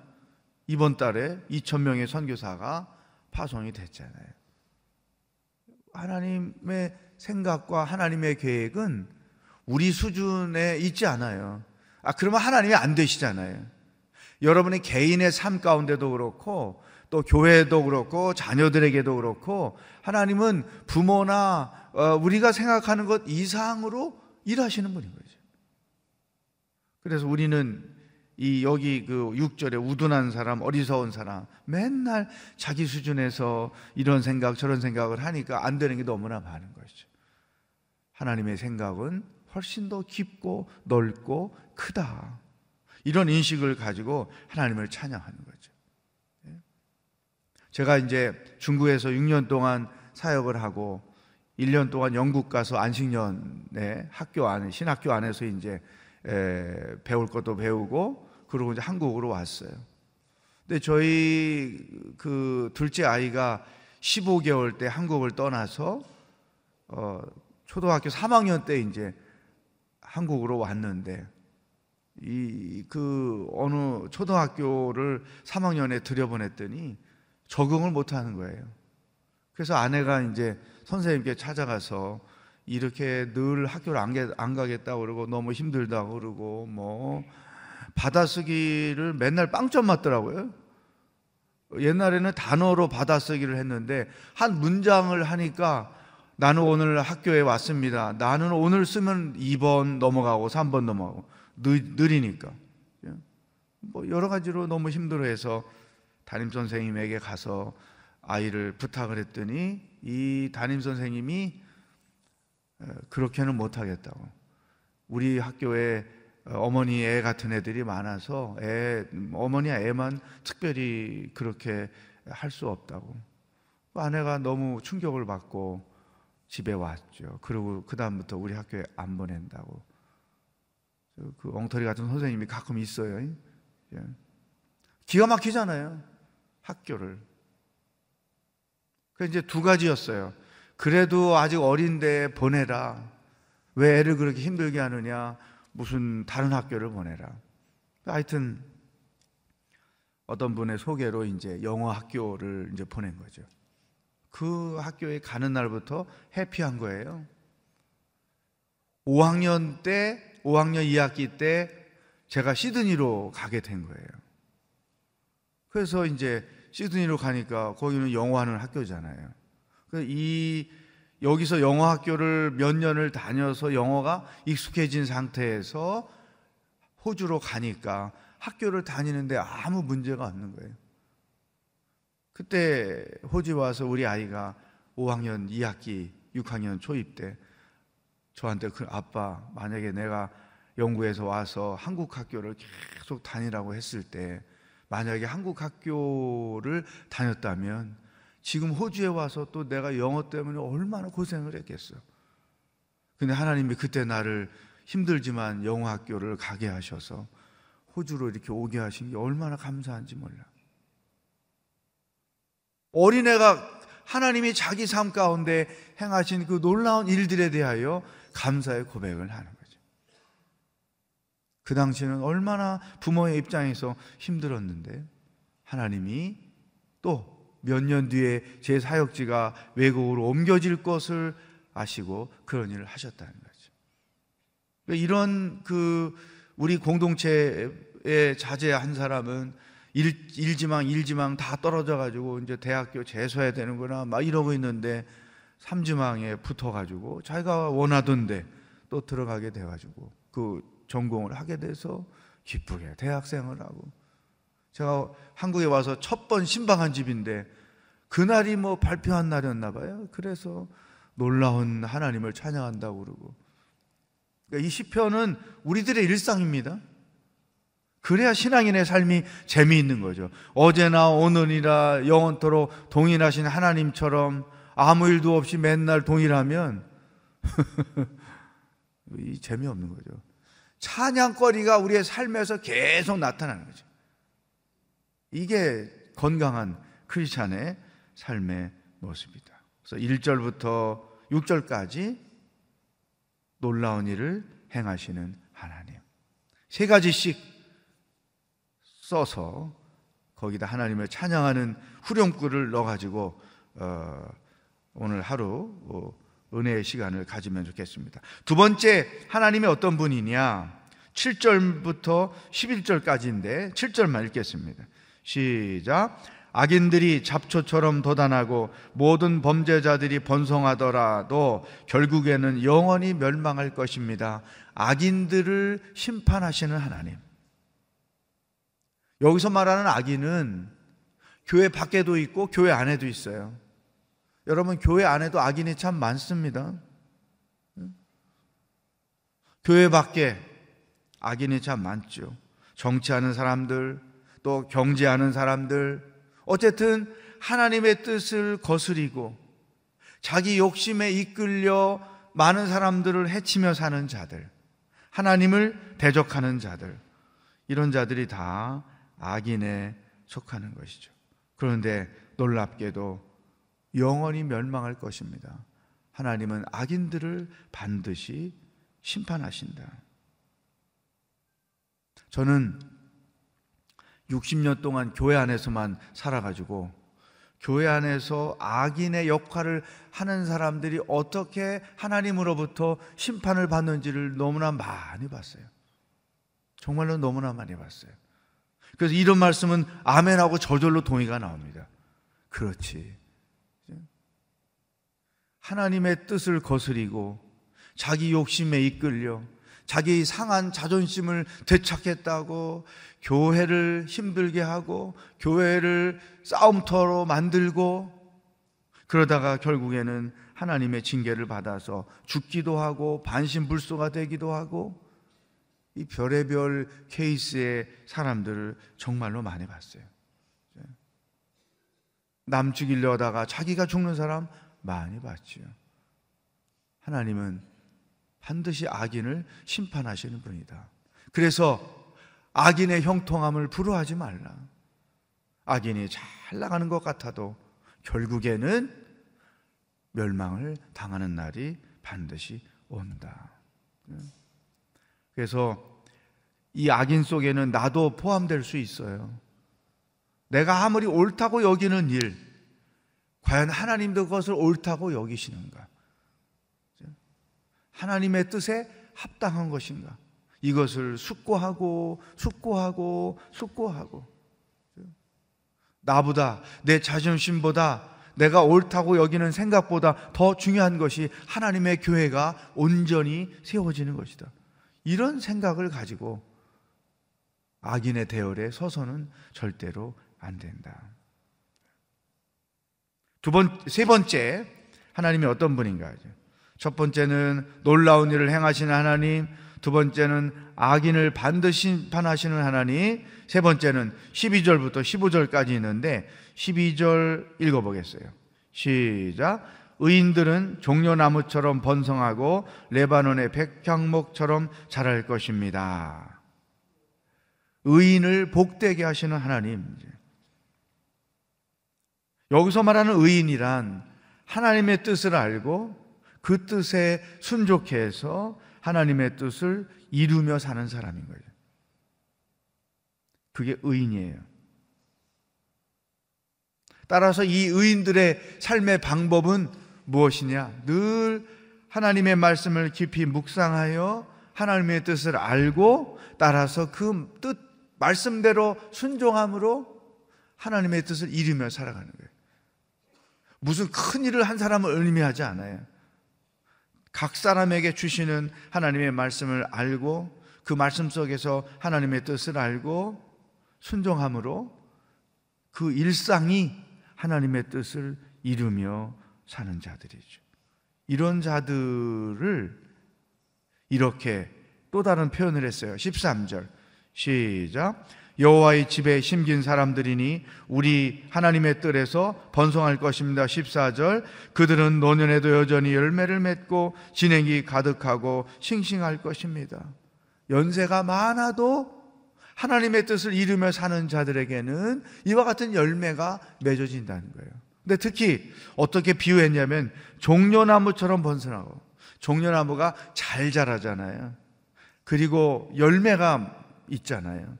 이번 0.67 0.95
달에 0.95 1.37
2천 1.49 1.81
명의 1.81 2.07
선교사가 2.07 2.87
파송이 3.31 3.73
됐잖아요. 3.73 4.27
하나님의 5.93 6.97
생각과 7.17 7.83
하나님의 7.83 8.37
계획은 8.37 9.16
우리 9.67 9.91
수준에 9.91 10.77
있지 10.77 11.05
않아요. 11.05 11.61
아, 12.01 12.13
그러면 12.13 12.39
하나님이 12.39 12.73
안 12.73 12.95
되시잖아요. 12.95 13.63
여러분의 14.41 14.81
개인의 14.81 15.31
삶 15.31 15.61
가운데도 15.61 16.09
그렇고 16.09 16.81
또 17.09 17.21
교회도 17.21 17.83
그렇고 17.83 18.33
자녀들에게도 18.33 19.15
그렇고 19.15 19.77
하나님은 20.01 20.65
부모나 20.87 21.71
어, 21.93 22.15
우리가 22.15 22.51
생각하는 22.51 23.05
것 23.05 23.23
이상으로 23.27 24.19
일하시는 24.45 24.93
분인 24.93 25.11
거죠. 25.13 25.37
그래서 27.03 27.27
우리는 27.27 27.93
이 28.37 28.63
여기 28.63 29.05
그 29.05 29.31
6절에 29.31 29.83
우둔한 29.83 30.31
사람, 30.31 30.61
어리석은 30.61 31.11
사람 31.11 31.45
맨날 31.65 32.29
자기 32.55 32.85
수준에서 32.85 33.71
이런 33.95 34.21
생각 34.21 34.57
저런 34.57 34.79
생각을 34.79 35.23
하니까 35.25 35.65
안 35.65 35.77
되는 35.77 35.97
게 35.97 36.03
너무나 36.03 36.39
많은 36.39 36.73
것이죠. 36.73 37.07
하나님의 38.13 38.57
생각은 38.57 39.36
훨씬 39.57 39.89
더 39.89 40.03
깊고 40.03 40.69
넓고 40.83 41.57
크다. 41.73 42.39
이런 43.03 43.27
인식을 43.27 43.75
가지고 43.75 44.31
하나님을 44.49 44.89
찬양하는 44.89 45.37
거죠. 45.45 45.71
예. 46.45 46.61
제가 47.71 47.97
이제 47.97 48.33
중국에서 48.59 49.09
6년 49.09 49.47
동안 49.47 49.89
사역을 50.13 50.61
하고 50.61 51.01
1년 51.57 51.89
동안 51.89 52.13
영국 52.13 52.49
가서 52.49 52.77
안식년에 52.77 54.09
학교 54.11 54.47
안에 54.47 54.69
신학교 54.69 55.11
안에서 55.11 55.45
이제 55.45 55.81
배울 57.03 57.25
것도 57.25 57.55
배우고 57.55 58.29
그러고 58.47 58.73
이제 58.73 58.81
한국으로 58.81 59.29
왔어요. 59.29 59.71
근데 60.67 60.79
저희 60.79 61.87
그 62.17 62.69
둘째 62.75 63.05
아이가 63.05 63.65
15개월 64.01 64.77
때 64.77 64.85
한국을 64.85 65.31
떠나서 65.31 66.03
어 66.89 67.21
초등학교 67.65 68.09
3학년 68.09 68.65
때 68.65 68.79
이제 68.79 69.15
한국으로 70.07 70.57
왔는데 70.57 71.27
이 72.21 72.83
그 72.89 73.47
어느 73.53 74.09
초등학교를 74.09 75.23
3학년에 75.43 76.03
들여보냈더니 76.03 76.97
적응을 77.47 77.91
못 77.91 78.13
하는 78.13 78.33
거예요. 78.35 78.63
그래서 79.53 79.75
아내가 79.75 80.21
이제 80.21 80.59
선생님께 80.85 81.35
찾아가서 81.35 82.19
이렇게 82.65 83.31
늘 83.33 83.65
학교를 83.65 83.99
안, 83.99 84.13
안 84.37 84.53
가겠다고 84.55 85.01
그러고 85.01 85.25
너무 85.27 85.51
힘들다고 85.51 86.13
그러고 86.13 86.65
뭐 86.67 87.23
받아쓰기를 87.95 89.13
맨날 89.13 89.49
빵점 89.49 89.85
맞더라고요. 89.85 90.49
옛날에는 91.79 92.31
단어로 92.33 92.87
받아쓰기를 92.87 93.57
했는데 93.57 94.07
한 94.33 94.59
문장을 94.59 95.21
하니까 95.23 95.93
나는 96.39 96.61
오늘 96.61 97.01
학교에 97.01 97.41
왔습니다. 97.41 98.13
나는 98.13 98.51
오늘 98.51 98.85
쓰면 98.85 99.33
2번 99.37 99.97
넘어가고 99.97 100.47
3번 100.49 100.83
넘어가고 100.83 101.25
느 101.55 101.69
리니까. 101.69 102.53
뭐 103.79 104.07
여러 104.07 104.29
가지로 104.29 104.67
너무 104.67 104.89
힘들어해서 104.91 105.63
담임 106.25 106.51
선생님에게 106.51 107.17
가서 107.17 107.73
아이를 108.21 108.73
부탁을 108.73 109.17
했더니 109.17 109.81
이 110.03 110.51
담임 110.53 110.79
선생님이 110.79 111.59
그렇게는 113.09 113.55
못하겠다고. 113.55 114.27
우리 115.07 115.39
학교에 115.39 116.05
어머니 116.45 117.03
애 117.03 117.23
같은 117.23 117.51
애들이 117.51 117.83
많아서 117.83 118.55
애, 118.61 119.05
어머니 119.33 119.69
애만 119.69 120.19
특별히 120.43 121.31
그렇게 121.33 121.89
할 122.29 122.51
수 122.51 122.67
없다고. 122.67 123.19
아내가 123.95 124.37
너무 124.37 124.79
충격을 124.83 125.25
받고 125.25 125.86
집에 126.47 126.73
왔죠. 126.73 127.39
그리고 127.41 127.83
그 127.85 127.95
다음부터 127.95 128.37
우리 128.37 128.53
학교에 128.53 128.83
안 128.95 129.17
보낸다고. 129.17 129.85
그 131.37 131.51
엉터리 131.53 131.85
같은 131.85 132.07
선생님이 132.07 132.45
가끔 132.45 132.77
있어요. 132.77 133.19
예. 133.93 134.03
기가 135.05 135.27
막히잖아요. 135.27 136.01
학교를. 136.61 137.19
그 139.13 139.25
이제 139.25 139.41
두 139.41 139.61
가지였어요. 139.61 140.33
그래도 140.75 141.35
아직 141.35 141.57
어린데 141.57 142.33
보내라. 142.35 143.11
왜 143.75 143.99
애를 143.99 144.15
그렇게 144.17 144.41
힘들게 144.41 144.79
하느냐? 144.79 145.37
무슨 145.71 146.25
다른 146.25 146.53
학교를 146.53 146.91
보내라. 146.91 147.35
하여튼 148.05 148.63
어떤 150.27 150.55
분의 150.55 150.77
소개로 150.77 151.25
이제 151.25 151.61
영어 151.63 151.91
학교를 151.91 152.69
이제 152.73 152.83
보낸 152.83 153.17
거죠. 153.17 153.43
그 154.37 154.77
학교에 154.77 155.17
가는 155.17 155.51
날부터 155.51 156.05
해피한 156.37 156.77
거예요. 156.77 157.25
5학년 159.03 159.81
때, 159.81 160.21
5학년 160.43 160.85
2학기 160.85 161.39
때 161.39 161.71
제가 162.27 162.53
시드니로 162.53 163.31
가게 163.33 163.61
된 163.61 163.83
거예요. 163.87 164.07
그래서 165.69 166.05
이제 166.05 166.47
시드니로 166.71 167.17
가니까 167.17 167.73
거기는 167.73 168.13
영어하는 168.13 168.57
학교잖아요. 168.57 169.31
이 170.07 170.69
여기서 171.23 171.59
영어 171.59 171.87
학교를 171.87 172.51
몇 172.51 172.75
년을 172.75 173.11
다녀서 173.11 173.73
영어가 173.73 174.23
익숙해진 174.45 175.07
상태에서 175.07 176.07
호주로 177.03 177.39
가니까 177.39 178.11
학교를 178.37 178.83
다니는데 178.83 179.35
아무 179.35 179.81
문제가 179.81 180.27
없는 180.27 180.55
거예요. 180.57 180.86
그때 182.37 183.03
호주 183.33 183.57
와서 183.57 183.87
우리 183.87 184.05
아이가 184.05 184.53
5학년 184.95 185.49
2학기 185.49 186.11
6학년 186.35 186.79
초입 186.79 187.15
때 187.15 187.35
저한테 188.35 188.69
그 188.69 188.85
아빠 188.89 189.41
만약에 189.55 189.91
내가 189.91 190.29
영국에서 190.77 191.25
와서 191.25 191.75
한국 191.79 192.15
학교를 192.15 192.53
계속 192.99 193.23
다니라고 193.23 193.73
했을 193.73 194.03
때 194.03 194.43
만약에 194.87 195.25
한국 195.25 195.63
학교를 195.63 196.85
다녔다면 197.09 197.97
지금 198.43 198.69
호주에 198.69 199.07
와서 199.07 199.47
또 199.51 199.67
내가 199.67 199.97
영어 199.97 200.29
때문에 200.29 200.59
얼마나 200.59 201.09
고생을 201.09 201.55
했겠어. 201.55 201.95
근데 203.17 203.33
하나님이 203.33 203.73
그때 203.73 204.05
나를 204.05 204.47
힘들지만 204.85 205.65
영어 205.65 205.89
학교를 205.89 206.37
가게 206.37 206.67
하셔서 206.67 207.27
호주로 207.95 208.29
이렇게 208.29 208.51
오게 208.51 208.77
하신 208.77 209.09
게 209.09 209.17
얼마나 209.17 209.55
감사한지 209.55 210.13
몰라. 210.13 210.45
어린애가 213.01 213.79
하나님이 214.05 214.53
자기 214.53 214.87
삶 214.87 215.11
가운데 215.11 215.67
행하신 215.99 216.45
그 216.47 216.61
놀라운 216.61 217.07
일들에 217.07 217.49
대하여 217.49 218.03
감사의 218.33 218.85
고백을 218.85 219.31
하는 219.31 219.45
거죠. 219.45 219.79
그 221.63 221.75
당시에는 221.75 222.21
얼마나 222.21 222.79
부모의 223.01 223.37
입장에서 223.37 223.95
힘들었는데 224.19 225.03
하나님이 225.63 226.37
또 227.01 227.37
몇 227.61 227.83
년 227.83 228.09
뒤에 228.09 228.43
제 228.61 228.79
사역지가 228.79 229.53
외국으로 229.75 230.27
옮겨질 230.27 230.83
것을 230.83 231.35
아시고 231.73 232.31
그런 232.45 232.69
일을 232.69 232.85
하셨다는 232.85 233.33
거죠. 233.33 233.71
그러니까 234.85 235.03
이런 235.03 235.63
그 235.63 236.15
우리 236.55 236.77
공동체의 236.77 238.37
자제 238.37 238.71
한 238.71 238.93
사람은 238.95 239.53
일, 239.97 240.15
일지망, 240.37 240.87
일지망 240.87 241.37
다 241.37 241.55
떨어져 241.55 241.97
가지고 241.97 242.37
이제 242.37 242.55
대학교 242.55 243.03
재수해야 243.03 243.51
되는구나 243.51 244.05
막 244.05 244.21
이러고 244.21 244.53
있는데 244.53 245.07
삼지망에 245.57 246.35
붙어 246.35 246.71
가지고 246.71 247.23
자기가 247.23 247.71
원하던데 247.71 248.45
또 248.91 249.01
들어가게 249.03 249.49
돼 249.49 249.63
가지고 249.63 250.11
그 250.31 250.61
전공을 250.87 251.33
하게 251.33 251.57
돼서 251.57 252.05
기쁘게 252.43 252.93
대학생을 252.97 253.59
하고 253.59 253.91
제가 254.71 255.09
한국에 255.33 255.65
와서 255.65 255.99
첫 255.99 256.27
번 256.27 256.45
신방한 256.45 256.93
집인데 256.93 257.47
그날이 258.07 258.55
뭐 258.55 258.77
발표한 258.77 259.29
날이었나 259.29 259.71
봐요. 259.71 260.07
그래서 260.11 260.67
놀라운 261.15 261.83
하나님을 261.83 262.33
찬양한다고 262.33 262.99
그러고 263.03 263.33
그러니까 264.47 264.67
이 264.67 264.69
시편은 264.69 265.37
우리들의 265.63 266.03
일상입니다. 266.03 266.79
그래야 268.07 268.33
신앙인의 268.33 268.85
삶이 268.85 269.23
재미있는 269.47 269.99
거죠. 269.99 270.29
어제나 270.53 271.09
오늘이나 271.09 272.07
영원토록 272.07 272.89
동일하신 272.89 273.45
하나님처럼 273.45 274.45
아무 274.75 275.09
일도 275.09 275.35
없이 275.35 275.57
맨날 275.57 276.05
동일하면 276.05 276.89
이 279.19 279.41
재미없는 279.41 279.89
거죠. 279.89 280.21
찬양거리가 280.79 281.79
우리의 281.79 282.05
삶에서 282.05 282.61
계속 282.61 283.19
나타나는 283.19 283.65
거죠. 283.65 283.85
이게 285.31 285.91
건강한 286.15 286.81
크리스찬의 287.07 287.75
삶의 288.15 288.71
모습이다. 288.99 289.61
그래서 289.83 290.15
1절부터 290.15 291.03
6절까지 291.31 292.17
놀라운 293.57 294.07
일을 294.07 294.45
행하시는 294.73 295.37
하나님. 295.51 295.99
세 296.69 296.87
가지씩 296.87 297.56
써서 299.07 299.73
거기다 300.35 300.65
하나님을 300.65 301.07
찬양하는 301.07 301.75
후렴구를 302.03 302.71
넣어가지고 302.71 303.39
어, 303.75 304.27
오늘 304.93 305.21
하루 305.21 305.73
어, 305.87 306.13
은혜의 306.53 306.83
시간을 306.83 307.25
가지면 307.25 307.63
좋겠습니다. 307.65 308.19
두 308.43 308.55
번째 308.55 309.07
하나님이 309.29 309.65
어떤 309.67 309.95
분이냐? 309.95 310.77
7절부터 311.13 312.31
11절까지인데 312.51 313.73
7절만 313.73 314.25
읽겠습니다. 314.27 314.83
시작. 315.23 316.21
악인들이 316.51 317.23
잡초처럼 317.23 318.01
도단하고 318.01 318.71
모든 318.91 319.41
범죄자들이 319.41 320.19
번성하더라도 320.19 321.65
결국에는 321.87 322.63
영원히 322.63 323.13
멸망할 323.13 323.73
것입니다. 323.73 324.41
악인들을 324.73 325.79
심판하시는 325.93 326.77
하나님. 326.77 327.26
여기서 329.21 329.49
말하는 329.49 329.87
악인은 329.87 330.69
교회 331.45 331.69
밖에도 331.69 332.17
있고 332.17 332.47
교회 332.47 332.71
안에도 332.71 333.07
있어요. 333.07 333.57
여러분, 334.47 334.77
교회 334.79 335.05
안에도 335.05 335.39
악인이 335.39 335.75
참 335.75 335.95
많습니다. 335.95 336.73
교회 339.63 339.89
밖에 339.89 340.37
악인이 341.19 341.61
참 341.61 341.81
많죠. 341.81 342.35
정치하는 342.75 343.33
사람들, 343.33 343.99
또 344.43 344.67
경제하는 344.67 345.33
사람들, 345.33 346.01
어쨌든 346.45 347.13
하나님의 347.41 348.03
뜻을 348.03 348.57
거스리고 348.57 349.37
자기 350.21 350.57
욕심에 350.57 351.11
이끌려 351.11 351.99
많은 352.33 352.67
사람들을 352.67 353.29
해치며 353.29 353.73
사는 353.73 354.07
자들, 354.07 354.49
하나님을 355.09 355.95
대적하는 355.97 356.59
자들, 356.59 356.97
이런 357.67 357.91
자들이 357.91 358.27
다 358.27 358.83
악인에 359.19 359.95
속하는 360.25 360.73
것이죠. 360.75 361.11
그런데 361.55 362.07
놀랍게도 362.37 363.25
영원히 363.95 364.43
멸망할 364.43 364.99
것입니다. 364.99 365.65
하나님은 366.11 366.65
악인들을 366.71 367.49
반드시 367.71 368.53
심판하신다. 369.01 369.83
저는 372.29 372.79
60년 374.29 374.81
동안 374.81 375.13
교회 375.13 375.35
안에서만 375.35 375.97
살아가지고 376.13 376.91
교회 377.59 377.87
안에서 377.87 378.55
악인의 378.59 379.27
역할을 379.27 379.83
하는 380.11 380.45
사람들이 380.45 380.99
어떻게 381.07 381.81
하나님으로부터 381.95 382.97
심판을 383.15 383.67
받는지를 383.67 384.37
너무나 384.37 384.71
많이 384.71 385.27
봤어요. 385.27 385.63
정말로 386.75 387.17
너무나 387.17 387.53
많이 387.53 387.75
봤어요. 387.75 388.11
그래서 388.97 389.13
이런 389.13 389.37
말씀은 389.37 389.85
아멘하고 390.03 390.57
저절로 390.57 391.01
동의가 391.03 391.39
나옵니다. 391.39 391.87
그렇지. 392.49 393.15
하나님의 395.59 396.27
뜻을 396.27 396.59
거스리고 396.59 397.39
자기 397.95 398.31
욕심에 398.31 398.81
이끌려 398.81 399.41
자기 399.85 400.25
상한 400.25 400.71
자존심을 400.71 401.45
되찾겠다고 401.65 402.85
교회를 403.21 404.05
힘들게 404.07 404.61
하고 404.61 405.13
교회를 405.39 406.19
싸움터로 406.43 407.25
만들고 407.25 408.11
그러다가 409.07 409.57
결국에는 409.57 410.33
하나님의 410.53 411.03
징계를 411.03 411.45
받아서 411.47 412.05
죽기도 412.25 412.79
하고 412.79 413.23
반신불소가 413.23 414.09
되기도 414.09 414.53
하고 414.53 415.06
이 415.97 416.05
별의별 416.05 417.07
케이스의 417.09 417.87
사람들을 418.05 418.77
정말로 418.97 419.41
많이 419.41 419.65
봤어요. 419.65 420.03
남 422.45 422.71
죽이려다가 422.71 423.45
자기가 423.45 423.87
죽는 423.87 424.15
사람 424.15 424.47
많이 424.81 425.19
봤지요. 425.19 425.65
하나님은 427.01 427.61
반드시 428.39 428.87
악인을 428.87 429.45
심판하시는 429.65 430.41
분이다. 430.41 430.87
그래서 431.33 432.15
악인의 432.53 433.01
형통함을 433.01 433.67
부러워하지 433.69 434.15
말라. 434.15 434.55
악인이 435.65 436.09
잘 436.09 436.59
나가는 436.59 436.87
것 436.87 436.99
같아도 437.03 437.57
결국에는 438.03 439.05
멸망을 440.11 440.77
당하는 440.93 441.35
날이 441.35 441.77
반드시 442.01 442.61
온다. 442.87 443.51
그래서 445.37 446.01
이 446.73 446.89
악인 446.89 447.21
속에는 447.21 447.69
나도 447.69 448.15
포함될 448.15 448.63
수 448.63 448.75
있어요. 448.77 449.39
내가 450.47 450.83
아무리 450.83 451.05
옳다고 451.05 451.61
여기는 451.61 452.09
일, 452.09 452.35
과연 453.43 453.69
하나님도 453.69 454.23
그것을 454.23 454.55
옳다고 454.55 455.13
여기시는가? 455.13 455.85
하나님의 457.91 458.49
뜻에 458.49 458.89
합당한 459.13 459.69
것인가? 459.69 460.17
이것을 460.61 461.19
숙고하고 461.19 462.19
숙고하고 462.35 463.37
숙고하고 463.51 464.25
나보다 466.01 466.63
내 466.81 466.99
자존심보다 466.99 468.09
내가 468.33 468.63
옳다고 468.63 469.17
여기는 469.17 469.51
생각보다 469.51 470.31
더 470.33 470.57
중요한 470.57 470.97
것이 470.97 471.29
하나님의 471.45 472.01
교회가 472.01 472.71
온전히 472.73 473.53
세워지는 473.61 474.17
것이다. 474.17 474.51
이런 475.07 475.39
생각을 475.39 475.87
가지고 475.87 476.43
악인의 477.79 478.25
대열에 478.25 478.71
서서는 478.71 479.29
절대로 479.53 480.13
안 480.37 480.57
된다. 480.57 481.01
두 483.41 483.49
번, 483.51 483.79
세 483.87 484.03
번째, 484.03 484.67
하나님이 485.13 485.45
어떤 485.45 485.77
분인가? 485.77 486.13
첫 486.77 486.97
번째는 486.97 487.65
놀라운 487.83 488.31
일을 488.31 488.49
행하시는 488.49 488.93
하나님, 488.93 489.47
두 489.79 489.91
번째는 489.91 490.51
악인을 490.75 491.33
반드시 491.33 491.79
심판하시는 491.79 492.61
하나님, 492.61 493.23
세 493.47 493.61
번째는 493.61 494.11
12절부터 494.33 495.03
15절까지 495.03 495.69
있는데 495.69 496.27
12절 496.55 497.61
읽어보겠어요. 497.61 498.23
시작. 498.73 499.65
의인들은 499.99 500.81
종려나무처럼 500.81 501.81
번성하고 501.81 502.67
레바논의 502.91 503.51
백향목처럼 503.51 504.69
자랄 504.89 505.25
것입니다. 505.25 506.41
의인을 507.83 508.51
복되게 508.51 509.03
하시는 509.03 509.35
하나님. 509.35 509.97
여기서 512.51 512.83
말하는 512.83 513.15
의인이란 513.15 514.03
하나님의 514.45 515.03
뜻을 515.03 515.35
알고 515.35 515.95
그 516.41 516.65
뜻에 516.65 517.21
순종해 517.41 518.11
서 518.11 518.59
하나님의 518.81 519.35
뜻을 519.35 519.87
이루며 520.11 520.59
사는 520.59 520.87
사람인 520.87 521.27
거예요. 521.27 521.41
그게 523.51 523.75
의인이에요. 523.81 524.39
따라서 527.07 527.43
이 527.43 527.65
의인들의 527.65 528.59
삶의 528.59 528.99
방법은 528.99 529.69
무엇이냐? 530.07 530.83
늘 530.85 531.45
하나님의 531.89 532.35
말씀을 532.35 532.91
깊이 532.91 533.25
묵상하여 533.25 534.25
하나님의 534.53 535.03
뜻을 535.03 535.35
알고 535.37 536.19
따라서 536.37 536.91
그 536.91 537.29
뜻 537.41 537.67
말씀대로 537.99 538.77
순종함으로 538.91 539.97
하나님의 540.55 541.03
뜻을 541.03 541.33
이루며 541.33 541.69
살아가는 541.69 542.07
거예요. 542.07 542.31
무슨 543.59 543.89
큰 543.91 544.25
일을 544.25 544.43
한 544.43 544.57
사람을 544.57 544.91
의미하지 544.91 545.43
않아요. 545.43 545.79
각 547.11 547.35
사람에게 547.35 547.93
주시는 547.93 548.51
하나님의 548.69 549.11
말씀을 549.11 549.65
알고 549.71 550.43
그 550.63 550.73
말씀 550.73 551.09
속에서 551.09 551.65
하나님의 551.79 552.23
뜻을 552.23 552.57
알고 552.57 553.23
순종함으로 553.79 554.75
그 555.71 555.91
일상이 555.91 556.75
하나님의 557.15 557.69
뜻을 557.69 558.17
이루며 558.43 559.15
사는 559.47 559.79
자들이죠. 559.79 560.41
이런 561.07 561.41
자들을 561.41 562.77
이렇게 563.89 564.49
또 564.91 565.03
다른 565.03 565.29
표현을 565.29 565.65
했어요. 565.65 565.95
13절. 565.95 566.67
시작. 567.13 568.05
여호와의 568.39 568.87
집에 568.89 569.19
심긴 569.19 569.63
사람들이니 569.63 570.45
우리 570.67 571.23
하나님의 571.31 571.81
뜰에서 571.81 572.49
번성할 572.51 572.97
것입니다. 572.97 573.45
14절. 573.45 574.23
그들은 574.53 574.99
노년에도 574.99 575.49
여전히 575.57 575.93
열매를 575.95 576.39
맺고 576.39 576.95
진행이 577.13 577.65
가득하고 577.65 578.47
싱싱할 578.59 579.21
것입니다. 579.23 579.83
연세가 580.49 581.03
많아도 581.03 581.97
하나님의 582.55 583.05
뜻을 583.05 583.33
이루며 583.33 583.71
사는 583.71 584.07
자들에게는 584.07 585.03
이와 585.25 585.43
같은 585.43 585.73
열매가 585.73 586.39
맺어진다는 586.63 587.31
거예요. 587.33 587.66
근데 587.87 587.95
특히 587.95 588.51
어떻게 588.75 589.13
비유했냐면 589.13 589.91
종려나무처럼 590.19 591.23
번성하고 591.23 591.79
종려나무가 592.19 592.93
잘 593.13 593.49
자라잖아요. 593.49 594.33
그리고 595.05 595.71
열매가 595.77 596.65
있잖아요. 596.89 597.57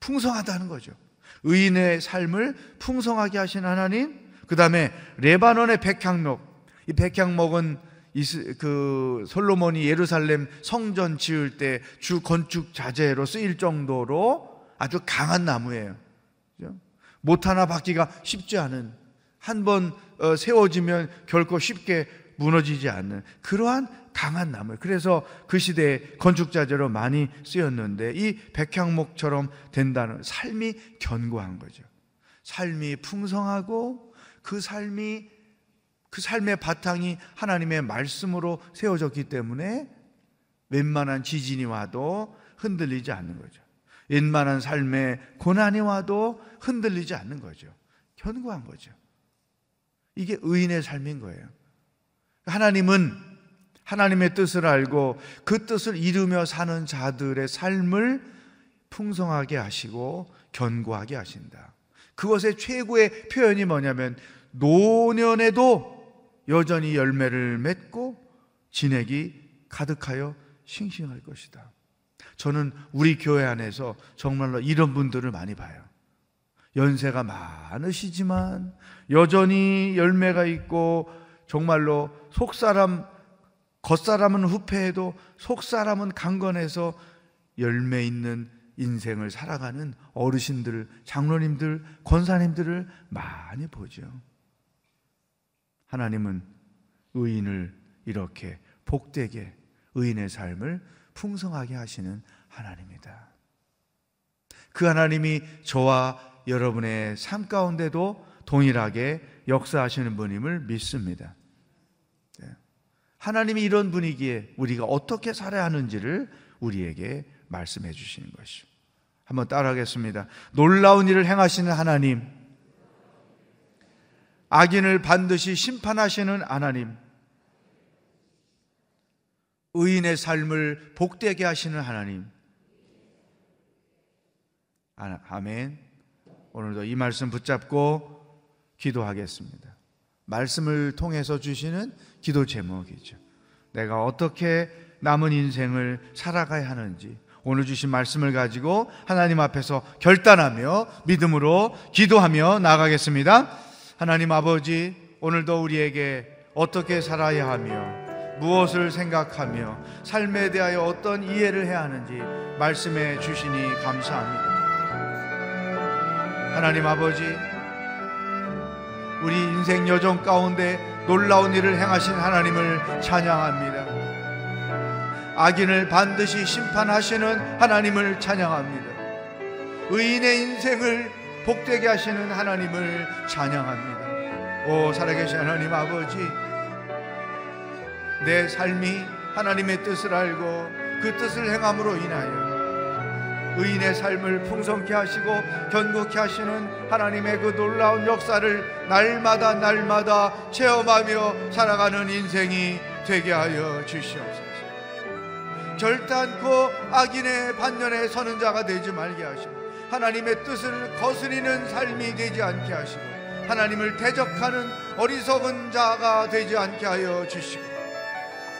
풍성하다는 0.00 0.66
거죠. 0.66 0.92
의인의 1.44 2.00
삶을 2.00 2.56
풍성하게 2.80 3.38
하신 3.38 3.64
하나님, 3.64 4.18
그 4.48 4.56
다음에 4.56 4.92
레바논의 5.18 5.80
백향목, 5.80 6.40
이 6.88 6.92
백향목은 6.92 7.78
그 8.58 9.24
솔로몬이 9.28 9.84
예루살렘 9.86 10.48
성전 10.62 11.16
지을 11.16 11.58
때 11.58 11.80
주 12.00 12.20
건축 12.22 12.74
자재로 12.74 13.24
쓰일 13.26 13.56
정도로 13.56 14.66
아주 14.78 14.98
강한 15.06 15.44
나무예요. 15.44 15.94
못 17.20 17.46
하나 17.46 17.66
받기가 17.66 18.10
쉽지 18.24 18.58
않은 18.58 19.01
한번 19.42 19.92
어, 20.18 20.36
세워지면 20.36 21.10
결코 21.26 21.58
쉽게 21.58 22.08
무너지지 22.36 22.88
않는 22.88 23.22
그러한 23.42 23.88
강한 24.14 24.52
나무. 24.52 24.76
그래서 24.78 25.26
그 25.48 25.58
시대에 25.58 26.00
건축 26.18 26.52
자재로 26.52 26.88
많이 26.88 27.28
쓰였는데 27.44 28.12
이 28.14 28.38
백향목처럼 28.52 29.50
된다는 29.72 30.22
삶이 30.22 30.98
견고한 31.00 31.58
거죠. 31.58 31.82
삶이 32.44 32.96
풍성하고 32.96 34.14
그 34.42 34.60
삶이 34.60 35.28
그 36.10 36.20
삶의 36.20 36.56
바탕이 36.56 37.18
하나님의 37.34 37.82
말씀으로 37.82 38.60
세워졌기 38.74 39.24
때문에 39.24 39.90
웬만한 40.68 41.24
지진이 41.24 41.64
와도 41.64 42.36
흔들리지 42.58 43.10
않는 43.10 43.38
거죠. 43.40 43.60
웬만한 44.08 44.60
삶의 44.60 45.20
고난이 45.38 45.80
와도 45.80 46.40
흔들리지 46.60 47.14
않는 47.14 47.40
거죠. 47.40 47.74
견고한 48.16 48.64
거죠. 48.64 48.92
이게 50.14 50.36
의인의 50.40 50.82
삶인 50.82 51.20
거예요. 51.20 51.48
하나님은 52.46 53.12
하나님의 53.84 54.34
뜻을 54.34 54.66
알고 54.66 55.18
그 55.44 55.66
뜻을 55.66 55.96
이루며 55.96 56.44
사는 56.44 56.86
자들의 56.86 57.48
삶을 57.48 58.22
풍성하게 58.90 59.56
하시고 59.56 60.32
견고하게 60.52 61.16
하신다. 61.16 61.74
그것의 62.14 62.56
최고의 62.58 63.28
표현이 63.28 63.64
뭐냐면 63.64 64.16
노년에도 64.52 65.92
여전히 66.48 66.96
열매를 66.96 67.58
맺고 67.58 68.20
진액이 68.70 69.66
가득하여 69.68 70.34
싱싱할 70.64 71.20
것이다. 71.20 71.70
저는 72.36 72.72
우리 72.92 73.16
교회 73.18 73.44
안에서 73.44 73.96
정말로 74.16 74.60
이런 74.60 74.94
분들을 74.94 75.30
많이 75.30 75.54
봐요. 75.54 75.82
연세가 76.76 77.22
많으시지만 77.22 78.74
여전히 79.10 79.94
열매가 79.96 80.46
있고 80.46 81.08
정말로 81.46 82.10
속사람 82.30 83.06
겉사람은 83.82 84.44
후패해도 84.44 85.14
속사람은 85.38 86.10
강건해서 86.12 86.94
열매 87.58 88.06
있는 88.06 88.48
인생을 88.76 89.30
살아가는 89.30 89.92
어르신들, 90.14 90.88
장로님들, 91.04 91.84
권사님들을 92.04 92.88
많이 93.10 93.66
보죠. 93.66 94.02
하나님은 95.86 96.42
의인을 97.14 97.78
이렇게 98.06 98.58
복되게 98.84 99.54
의인의 99.94 100.28
삶을 100.28 100.80
풍성하게 101.14 101.74
하시는 101.74 102.22
하나님이다. 102.48 103.28
그 104.72 104.86
하나님이 104.86 105.42
저와 105.64 106.31
여러분의 106.46 107.16
삶 107.16 107.48
가운데도 107.48 108.26
동일하게 108.44 109.22
역사하시는 109.48 110.16
분임을 110.16 110.60
믿습니다. 110.60 111.34
네. 112.38 112.48
하나님이 113.18 113.62
이런 113.62 113.90
분위기에 113.90 114.52
우리가 114.56 114.84
어떻게 114.84 115.32
살아야 115.32 115.64
하는지를 115.64 116.30
우리에게 116.60 117.24
말씀해 117.48 117.92
주시는 117.92 118.30
것이죠. 118.32 118.66
한번 119.24 119.48
따라하겠습니다. 119.48 120.26
놀라운 120.52 121.08
일을 121.08 121.26
행하시는 121.26 121.70
하나님, 121.70 122.28
악인을 124.48 125.00
반드시 125.02 125.54
심판하시는 125.54 126.42
하나님, 126.42 126.96
의인의 129.74 130.16
삶을 130.16 130.92
복되게 130.94 131.44
하시는 131.44 131.80
하나님. 131.80 132.26
아, 134.96 135.18
아멘. 135.28 135.91
오늘도 136.52 136.84
이 136.84 136.94
말씀 136.94 137.30
붙잡고 137.30 138.20
기도하겠습니다. 138.76 139.76
말씀을 140.26 140.92
통해서 140.96 141.38
주시는 141.38 141.92
기도 142.20 142.46
제목이죠. 142.46 143.16
내가 143.72 144.04
어떻게 144.04 144.70
남은 145.00 145.32
인생을 145.32 145.98
살아가야 146.14 146.68
하는지 146.68 147.16
오늘 147.44 147.64
주신 147.64 147.90
말씀을 147.90 148.32
가지고 148.32 148.90
하나님 149.04 149.40
앞에서 149.40 149.82
결단하며 149.98 150.86
믿음으로 151.06 151.76
기도하며 151.92 152.60
나가겠습니다. 152.60 153.48
하나님 153.96 154.30
아버지, 154.30 154.96
오늘도 155.20 155.62
우리에게 155.62 156.28
어떻게 156.54 157.00
살아야 157.00 157.48
하며 157.48 158.02
무엇을 158.40 158.90
생각하며 158.90 159.78
삶에 160.04 160.50
대하여 160.50 160.82
어떤 160.82 161.22
이해를 161.22 161.66
해야 161.66 161.82
하는지 161.82 162.14
말씀해 162.58 163.20
주시니 163.20 163.74
감사합니다. 163.82 164.51
하나님 166.54 166.86
아버지, 166.86 167.24
우리 169.22 169.34
인생 169.34 169.88
여정 169.88 170.22
가운데 170.22 170.78
놀라운 171.06 171.54
일을 171.54 171.78
행하신 171.78 172.12
하나님을 172.12 173.00
찬양합니다. 173.00 173.86
악인을 175.34 175.88
반드시 175.88 176.44
심판하시는 176.44 177.60
하나님을 177.60 178.20
찬양합니다. 178.20 178.92
의인의 179.88 180.42
인생을 180.42 181.10
복되게 181.46 181.88
하시는 181.88 182.30
하나님을 182.30 183.08
찬양합니다. 183.28 184.66
오, 184.66 184.92
살아계신 184.92 185.38
하나님 185.38 185.72
아버지, 185.72 186.18
내 188.26 188.46
삶이 188.46 189.04
하나님의 189.34 189.82
뜻을 189.84 190.12
알고 190.12 190.70
그 191.00 191.16
뜻을 191.16 191.50
행함으로 191.50 191.96
인하여 191.96 192.51
의인의 193.56 193.94
삶을 193.94 194.44
풍성케 194.44 194.94
하시고 194.94 195.42
견고케 195.70 196.18
하시는 196.18 196.90
하나님의 196.90 197.38
그 197.40 197.54
놀라운 197.54 198.06
역사를 198.06 198.86
날마다 198.88 199.54
날마다 199.54 200.50
체험하며 200.50 201.52
살아가는 201.52 202.08
인생이 202.08 202.80
되게 203.06 203.32
하여 203.32 203.84
주시옵소서. 203.86 204.42
결단코 205.78 206.70
악인의 206.92 207.56
반면에 207.56 208.06
서는 208.06 208.38
자가 208.38 208.64
되지 208.64 208.92
말게 208.92 209.24
하시고 209.24 209.52
하나님의 209.90 210.44
뜻을 210.44 210.96
거스리는 210.96 211.68
삶이 211.68 212.14
되지 212.14 212.40
않게 212.40 212.72
하시고 212.72 213.02
하나님을 213.48 213.96
대적하는 213.96 214.70
어리석은 214.96 215.72
자가 215.72 216.28
되지 216.28 216.56
않게 216.56 216.86
하여 216.86 217.26
주시고 217.26 217.64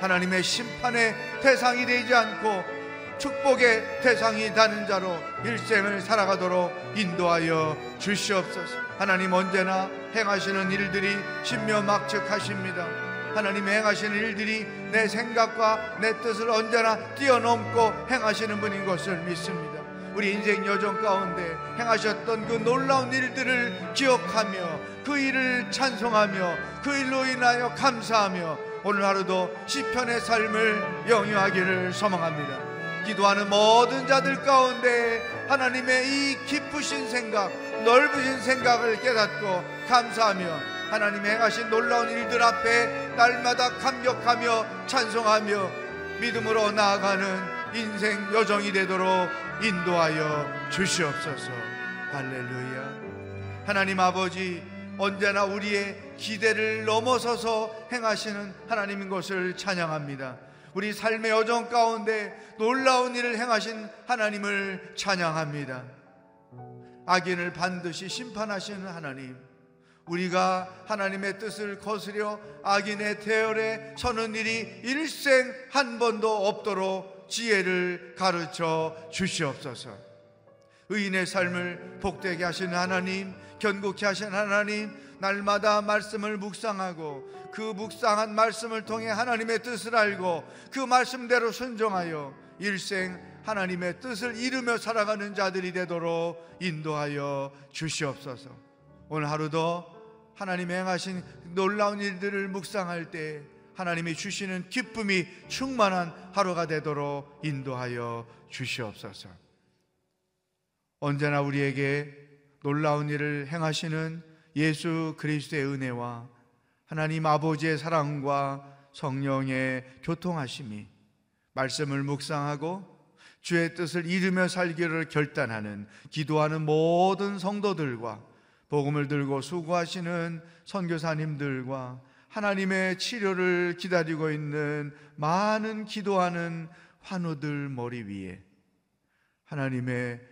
하나님의 0.00 0.42
심판의 0.42 1.14
대상이 1.40 1.86
되지 1.86 2.12
않고 2.12 2.81
축복의 3.18 4.00
대상이 4.02 4.52
되는 4.54 4.86
자로 4.86 5.16
일생을 5.44 6.00
살아가도록 6.00 6.72
인도하여 6.96 7.76
주시옵소서. 7.98 8.76
하나님 8.98 9.32
언제나 9.32 9.88
행하시는 10.14 10.70
일들이 10.70 11.16
신묘막측하십니다. 11.42 12.86
하나님 13.34 13.66
행하시는 13.66 14.14
일들이 14.16 14.66
내 14.90 15.08
생각과 15.08 15.98
내 16.00 16.18
뜻을 16.20 16.50
언제나 16.50 16.98
뛰어넘고 17.14 18.06
행하시는 18.10 18.60
분인 18.60 18.84
것을 18.84 19.16
믿습니다. 19.22 19.80
우리 20.14 20.32
인생 20.32 20.66
여정 20.66 21.00
가운데 21.00 21.56
행하셨던 21.78 22.46
그 22.46 22.54
놀라운 22.62 23.10
일들을 23.10 23.94
기억하며 23.94 24.80
그 25.04 25.18
일을 25.18 25.70
찬송하며 25.70 26.56
그 26.82 26.94
일로 26.94 27.24
인하여 27.24 27.70
감사하며 27.74 28.58
오늘 28.84 29.04
하루도 29.04 29.50
시편의 29.66 30.20
삶을 30.20 31.08
영유하기를 31.08 31.92
소망합니다. 31.92 32.71
기도하는 33.04 33.48
모든 33.48 34.06
자들 34.06 34.42
가운데 34.42 35.22
하나님의 35.48 36.08
이 36.08 36.46
깊으신 36.46 37.08
생각, 37.08 37.50
넓으신 37.84 38.40
생각을 38.40 39.00
깨닫고 39.00 39.64
감사하며 39.88 40.72
하나님 40.90 41.24
행하신 41.24 41.70
놀라운 41.70 42.10
일들 42.10 42.42
앞에 42.42 43.14
날마다 43.16 43.70
감격하며 43.78 44.86
찬송하며 44.86 45.70
믿음으로 46.20 46.72
나아가는 46.72 47.62
인생 47.74 48.32
여정이 48.32 48.72
되도록 48.72 49.08
인도하여 49.62 50.70
주시옵소서. 50.70 51.50
할렐루야. 52.12 52.92
하나님 53.64 54.00
아버지 54.00 54.62
언제나 54.98 55.44
우리의 55.44 55.96
기대를 56.18 56.84
넘어서서 56.84 57.88
행하시는 57.90 58.54
하나님인 58.68 59.08
것을 59.08 59.56
찬양합니다. 59.56 60.51
우리 60.74 60.92
삶의 60.92 61.30
여정 61.30 61.68
가운데 61.68 62.36
놀라운 62.58 63.14
일을 63.14 63.36
행하신 63.36 63.88
하나님을 64.06 64.94
찬양합니다. 64.96 65.84
악인을 67.06 67.52
반드시 67.52 68.08
심판하시는 68.08 68.86
하나님. 68.86 69.36
우리가 70.06 70.68
하나님의 70.86 71.38
뜻을 71.38 71.78
거스려 71.78 72.40
악인의 72.62 73.20
대열에 73.20 73.94
서는 73.98 74.34
일이 74.34 74.60
일생 74.82 75.54
한 75.70 75.98
번도 75.98 76.46
없도록 76.48 77.28
지혜를 77.28 78.14
가르쳐 78.16 78.96
주시옵소서. 79.10 79.96
의인의 80.88 81.26
삶을 81.26 81.98
복되게 82.00 82.44
하시는 82.44 82.74
하나님, 82.76 83.32
견고케 83.58 84.04
하시는 84.04 84.32
하나님, 84.32 84.90
날마다 85.22 85.82
말씀을 85.82 86.36
묵상하고 86.36 87.50
그 87.52 87.60
묵상한 87.60 88.34
말씀을 88.34 88.84
통해 88.84 89.06
하나님의 89.06 89.62
뜻을 89.62 89.94
알고 89.94 90.44
그 90.72 90.80
말씀대로 90.80 91.52
순종하여 91.52 92.34
일생 92.58 93.20
하나님의 93.44 94.00
뜻을 94.00 94.36
이루며 94.36 94.78
살아가는 94.78 95.34
자들이 95.34 95.72
되도록 95.72 96.44
인도하여 96.60 97.52
주시옵소서. 97.70 98.50
오늘 99.08 99.30
하루도 99.30 99.86
하나님 100.34 100.72
행하신 100.72 101.22
놀라운 101.54 102.00
일들을 102.00 102.48
묵상할 102.48 103.12
때 103.12 103.42
하나님이 103.74 104.14
주시는 104.14 104.70
기쁨이 104.70 105.26
충만한 105.46 106.12
하루가 106.32 106.66
되도록 106.66 107.40
인도하여 107.44 108.26
주시옵소서. 108.50 109.28
언제나 110.98 111.40
우리에게 111.42 112.12
놀라운 112.62 113.08
일을 113.08 113.48
행하시는 113.48 114.31
예수 114.56 115.14
그리스도의 115.18 115.64
은혜와 115.66 116.28
하나님 116.86 117.26
아버지의 117.26 117.78
사랑과 117.78 118.64
성령의 118.92 120.00
교통하심이 120.02 120.86
말씀을 121.54 122.02
묵상하고 122.02 122.92
주의 123.40 123.74
뜻을 123.74 124.06
이루며 124.06 124.48
살기를 124.48 125.08
결단하는 125.08 125.86
기도하는 126.10 126.62
모든 126.62 127.38
성도들과 127.38 128.22
복음을 128.68 129.08
들고 129.08 129.40
수고하시는 129.40 130.42
선교사님들과 130.64 132.00
하나님의 132.28 132.98
치료를 132.98 133.76
기다리고 133.78 134.30
있는 134.30 134.94
많은 135.16 135.84
기도하는 135.84 136.68
환우들 137.00 137.68
머리 137.68 138.02
위에 138.02 138.42
하나님의 139.44 140.31